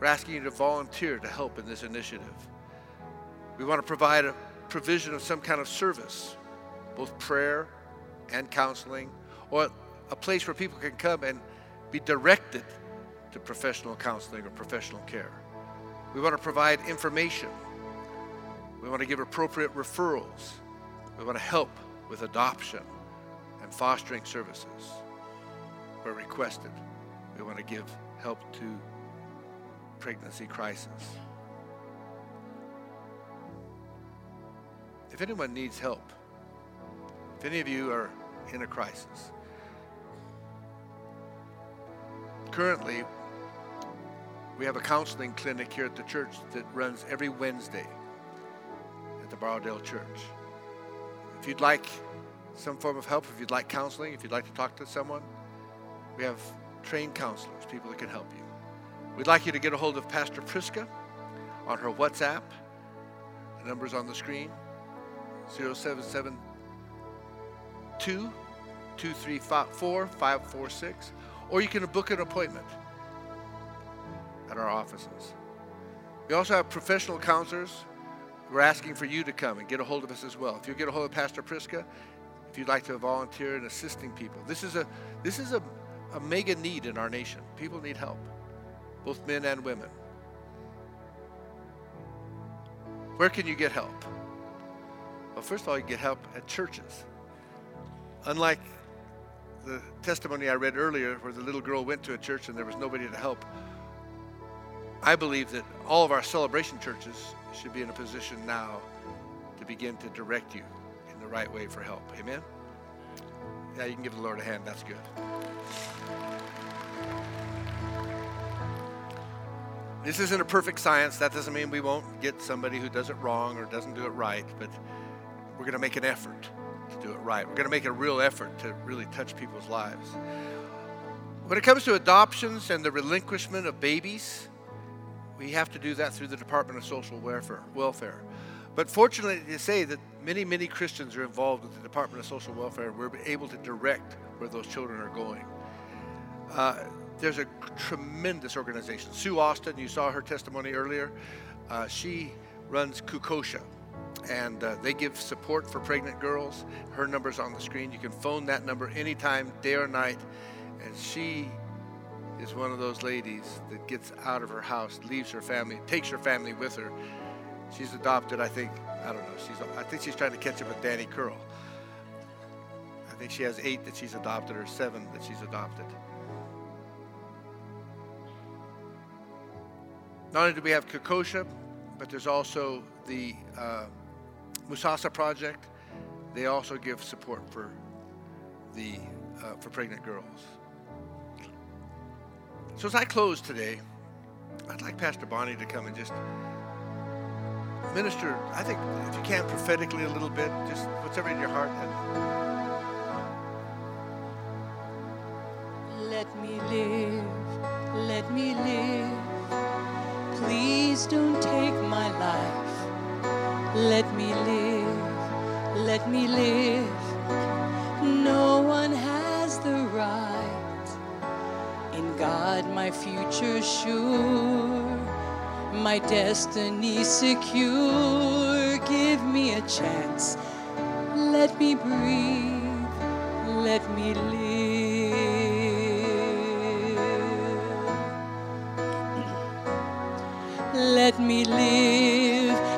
[0.00, 2.32] we're asking you to volunteer to help in this initiative.
[3.58, 4.34] We want to provide a
[4.68, 6.36] provision of some kind of service,
[6.96, 7.68] both prayer
[8.32, 9.10] and counseling,
[9.50, 9.68] or
[10.10, 11.40] a place where people can come and
[11.90, 12.64] be directed
[13.32, 15.32] to professional counseling or professional care.
[16.14, 17.48] We want to provide information.
[18.82, 20.52] We want to give appropriate referrals.
[21.18, 21.70] We want to help
[22.08, 22.82] with adoption
[23.62, 24.66] and fostering services
[26.02, 26.70] where requested.
[27.36, 27.84] We want to give
[28.18, 28.78] help to
[29.98, 31.16] pregnancy crisis.
[35.14, 36.12] If anyone needs help,
[37.38, 38.10] if any of you are
[38.52, 39.30] in a crisis,
[42.50, 43.04] currently
[44.58, 47.86] we have a counseling clinic here at the church that runs every Wednesday
[49.22, 50.02] at the Borrowdale Church.
[51.40, 51.86] If you'd like
[52.56, 55.22] some form of help, if you'd like counseling, if you'd like to talk to someone,
[56.16, 56.40] we have
[56.82, 58.42] trained counselors, people that can help you.
[59.16, 60.88] We'd like you to get a hold of Pastor Priska
[61.68, 62.42] on her WhatsApp.
[63.62, 64.50] The number's on the screen
[65.50, 68.32] 0772
[68.96, 71.12] 234 546.
[71.50, 72.66] Or you can book an appointment
[74.50, 75.34] at our offices.
[76.28, 77.84] We also have professional counselors.
[78.50, 80.58] We're asking for you to come and get a hold of us as well.
[80.60, 81.84] If you get a hold of Pastor Priska,
[82.50, 84.86] if you'd like to volunteer in assisting people, this is a
[85.22, 85.62] this is a,
[86.12, 87.40] a mega need in our nation.
[87.56, 88.18] People need help,
[89.04, 89.88] both men and women.
[93.16, 94.04] Where can you get help?
[95.34, 97.04] Well, first of all, you get help at churches.
[98.26, 98.60] Unlike
[99.66, 102.64] the testimony I read earlier, where the little girl went to a church and there
[102.64, 103.44] was nobody to help,
[105.02, 108.80] I believe that all of our celebration churches should be in a position now
[109.58, 110.62] to begin to direct you
[111.12, 112.02] in the right way for help.
[112.18, 112.40] Amen?
[113.76, 114.62] Yeah, you can give the Lord a hand.
[114.64, 114.96] That's good.
[120.04, 121.16] This isn't a perfect science.
[121.16, 124.10] That doesn't mean we won't get somebody who does it wrong or doesn't do it
[124.10, 124.68] right, but
[125.58, 126.48] we're going to make an effort
[126.90, 127.46] to do it right.
[127.46, 130.08] We're going to make a real effort to really touch people's lives.
[131.46, 134.48] When it comes to adoptions and the relinquishment of babies,
[135.38, 137.62] we have to do that through the Department of Social Welfare.
[137.74, 138.22] welfare.
[138.74, 142.54] But fortunately, to say that many, many Christians are involved with the Department of Social
[142.54, 142.92] Welfare.
[142.92, 145.44] We're able to direct where those children are going.
[146.52, 146.78] Uh,
[147.18, 147.46] there's a
[147.76, 149.12] tremendous organization.
[149.12, 151.12] Sue Austin, you saw her testimony earlier.
[151.70, 152.32] Uh, she
[152.68, 153.60] runs Kukosha,
[154.30, 156.64] and uh, they give support for pregnant girls.
[156.92, 157.92] Her number's on the screen.
[157.92, 160.18] You can phone that number anytime, day or night.
[160.84, 161.48] And she
[162.40, 166.08] is one of those ladies that gets out of her house, leaves her family, takes
[166.08, 166.90] her family with her.
[167.76, 168.70] She's adopted, I think,
[169.04, 169.36] I don't know.
[169.38, 171.36] She's, I think she's trying to catch up with Danny Curl.
[173.10, 175.86] I think she has eight that she's adopted or seven that she's adopted.
[180.32, 181.46] Not only do we have Kukosha,
[181.96, 183.86] but there's also the uh,
[184.70, 185.66] Musasa Project.
[186.34, 187.70] They also give support for
[188.74, 188.96] the
[189.42, 190.24] uh, for pregnant girls.
[192.76, 193.80] So as I close today,
[194.68, 196.12] I'd like Pastor Bonnie to come and just
[197.94, 198.36] minister.
[198.52, 198.78] I think
[199.08, 201.70] if you can prophetically a little bit, just whatever in your heart.
[206.10, 207.24] Let me live.
[208.08, 209.10] Let me live.
[210.38, 212.63] Please don't take my life.
[213.74, 214.98] Let me live.
[215.76, 216.90] Let me live.
[218.02, 220.88] No one has the right.
[221.94, 224.98] In God, my future sure.
[225.72, 228.78] My destiny secure.
[228.88, 230.36] Give me a chance.
[231.16, 232.62] Let me breathe.
[233.46, 235.14] Let me live.
[240.74, 242.13] Let me live,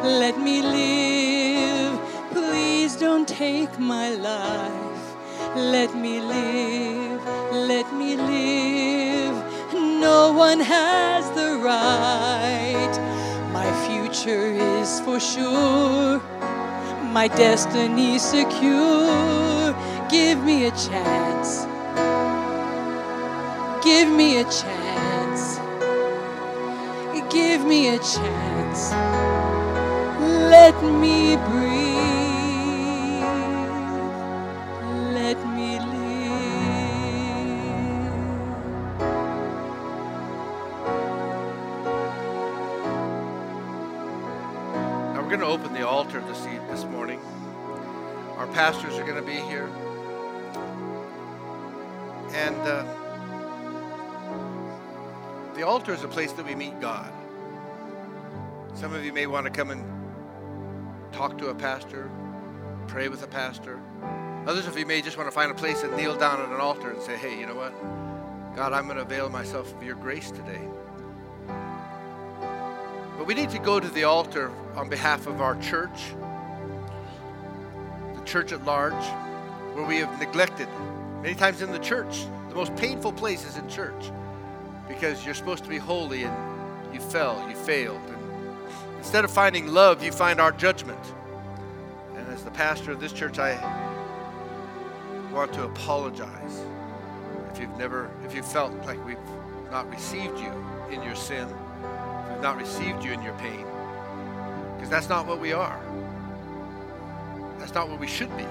[0.06, 1.98] let me live.
[2.30, 5.16] Please don't take my life.
[5.56, 9.36] Let me live, let me live.
[9.74, 12.94] No one has the right.
[13.52, 16.20] My future is for sure,
[17.12, 19.74] my destiny secure.
[20.08, 21.66] Give me a chance.
[23.84, 25.60] Give me a chance
[27.36, 29.35] give me a chance.
[30.50, 31.96] Let me breathe.
[35.12, 35.96] Let me live.
[45.12, 47.20] Now we're going to open the altar this, this morning.
[48.36, 49.68] Our pastors are going to be here.
[52.34, 52.84] And uh,
[55.56, 57.12] the altar is a place that we meet God.
[58.74, 59.95] Some of you may want to come and
[61.16, 62.10] talk to a pastor,
[62.88, 63.80] pray with a pastor.
[64.46, 66.60] Others of you may just want to find a place and kneel down at an
[66.60, 67.72] altar and say, hey, you know what?
[68.54, 70.60] God, I'm going to avail myself of your grace today.
[73.16, 76.12] But we need to go to the altar on behalf of our church,
[78.14, 78.92] the church at large,
[79.74, 80.68] where we have neglected.
[81.22, 84.12] Many times in the church, the most painful place is in church
[84.86, 88.02] because you're supposed to be holy and you fell, you failed.
[89.06, 90.98] Instead of finding love, you find our judgment.
[92.16, 93.54] And as the pastor of this church, I
[95.32, 96.60] want to apologize
[97.52, 99.16] if you've never, if you felt like we've
[99.70, 100.52] not received you
[100.90, 103.64] in your sin, if we've not received you in your pain,
[104.74, 105.80] because that's not what we are.
[107.60, 108.46] That's not what we should be.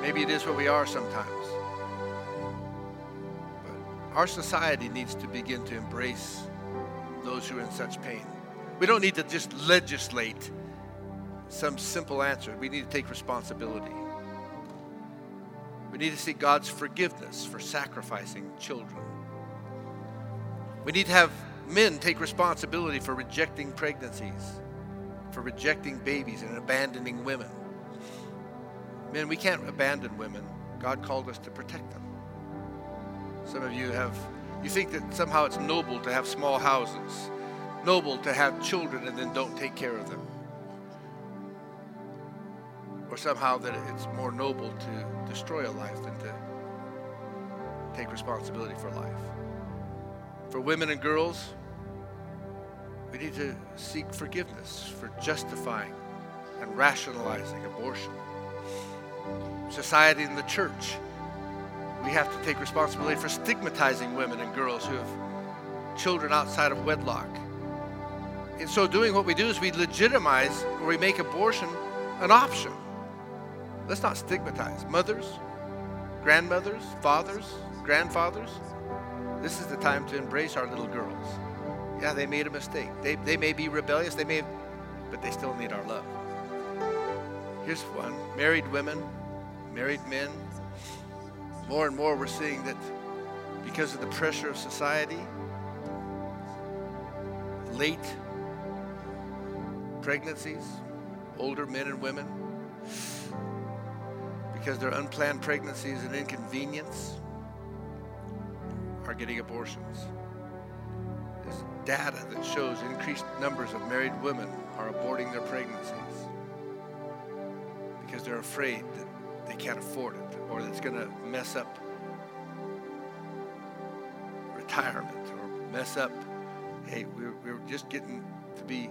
[0.00, 1.46] Maybe it is what we are sometimes.
[3.64, 6.44] But our society needs to begin to embrace
[7.22, 8.24] those who are in such pain.
[8.78, 10.50] We don't need to just legislate
[11.48, 12.56] some simple answer.
[12.58, 13.94] We need to take responsibility.
[15.92, 19.02] We need to seek God's forgiveness for sacrificing children.
[20.84, 21.32] We need to have
[21.68, 24.60] men take responsibility for rejecting pregnancies,
[25.30, 27.48] for rejecting babies and abandoning women.
[29.12, 30.44] Men, we can't abandon women.
[30.78, 32.02] God called us to protect them.
[33.44, 34.16] Some of you have,
[34.62, 37.30] you think that somehow it's noble to have small houses,
[37.86, 40.20] noble to have children and then don't take care of them.
[43.08, 46.34] Or somehow that it's more noble to destroy a life than to
[47.94, 49.14] take responsibility for life.
[50.50, 51.54] For women and girls,
[53.12, 55.94] we need to seek forgiveness for justifying
[56.60, 58.10] and rationalizing abortion.
[59.70, 60.96] Society and the church
[62.04, 66.84] we have to take responsibility for stigmatizing women and girls who have children outside of
[66.84, 67.26] wedlock.
[68.58, 71.68] In so doing, what we do is we legitimize or we make abortion
[72.20, 72.72] an option.
[73.88, 75.26] Let's not stigmatize mothers,
[76.22, 77.54] grandmothers, fathers,
[77.84, 78.50] grandfathers.
[79.42, 81.38] This is the time to embrace our little girls.
[82.00, 82.88] Yeah, they made a mistake.
[83.02, 84.14] They, they may be rebellious.
[84.14, 84.46] They may have
[85.10, 86.04] but they still need our love.
[87.64, 89.02] Here's one married women,
[89.74, 90.28] married men.
[91.68, 92.76] More and more, we're seeing that
[93.64, 95.18] because of the pressure of society,
[97.72, 97.98] late
[100.06, 100.64] pregnancies,
[101.36, 102.28] older men and women,
[104.52, 107.18] because their unplanned pregnancies and inconvenience,
[109.04, 110.06] are getting abortions.
[111.42, 114.48] There's data that shows increased numbers of married women
[114.78, 116.28] are aborting their pregnancies
[118.06, 121.80] because they're afraid that they can't afford it or that it's going to mess up
[124.54, 126.12] retirement or mess up,
[126.86, 128.88] hey, we're, we're just getting to be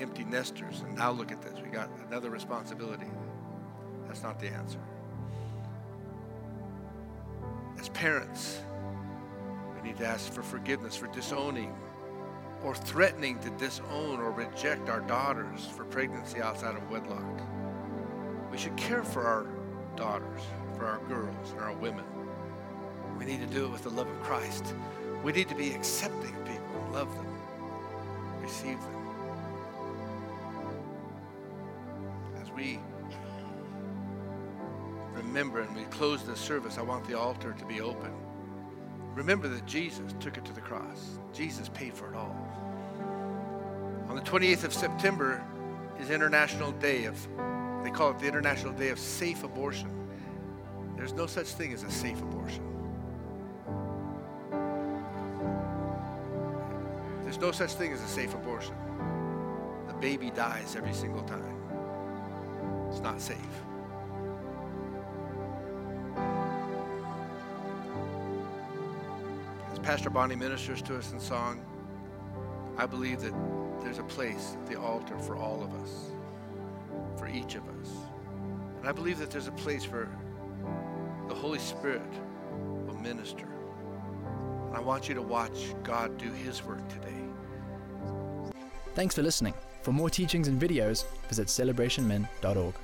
[0.00, 1.58] empty nesters and now look at this.
[1.62, 3.06] We got another responsibility.
[4.06, 4.78] That's not the answer.
[7.78, 8.60] As parents,
[9.74, 11.74] we need to ask for forgiveness for disowning
[12.62, 17.40] or threatening to disown or reject our daughters for pregnancy outside of wedlock.
[18.50, 19.46] We should care for our
[19.96, 20.40] daughters,
[20.76, 22.04] for our girls, and our women.
[23.18, 24.74] We need to do it with the love of Christ.
[25.22, 27.26] We need to be accepting people, love them,
[28.40, 29.05] receive them.
[35.36, 38.10] Remember and we close the service, I want the altar to be open.
[39.14, 41.18] Remember that Jesus took it to the cross.
[41.34, 42.34] Jesus paid for it all.
[44.08, 45.44] On the 28th of September
[46.00, 47.20] is International Day of,
[47.84, 49.90] they call it the International Day of Safe Abortion.
[50.96, 52.64] There's no such thing as a safe abortion.
[57.24, 58.74] There's no such thing as a safe abortion.
[59.86, 61.58] The baby dies every single time.
[62.88, 63.65] It's not safe.
[69.86, 71.64] Pastor Bonnie ministers to us in song,
[72.76, 73.32] I believe that
[73.80, 76.10] there's a place at the altar for all of us,
[77.16, 77.92] for each of us.
[78.80, 80.08] And I believe that there's a place for
[81.28, 82.02] the Holy Spirit
[82.84, 83.46] will minister.
[84.66, 87.22] And I want you to watch God do His work today.
[88.96, 89.54] Thanks for listening.
[89.82, 92.74] For more teachings and videos, visit celebrationmen.org.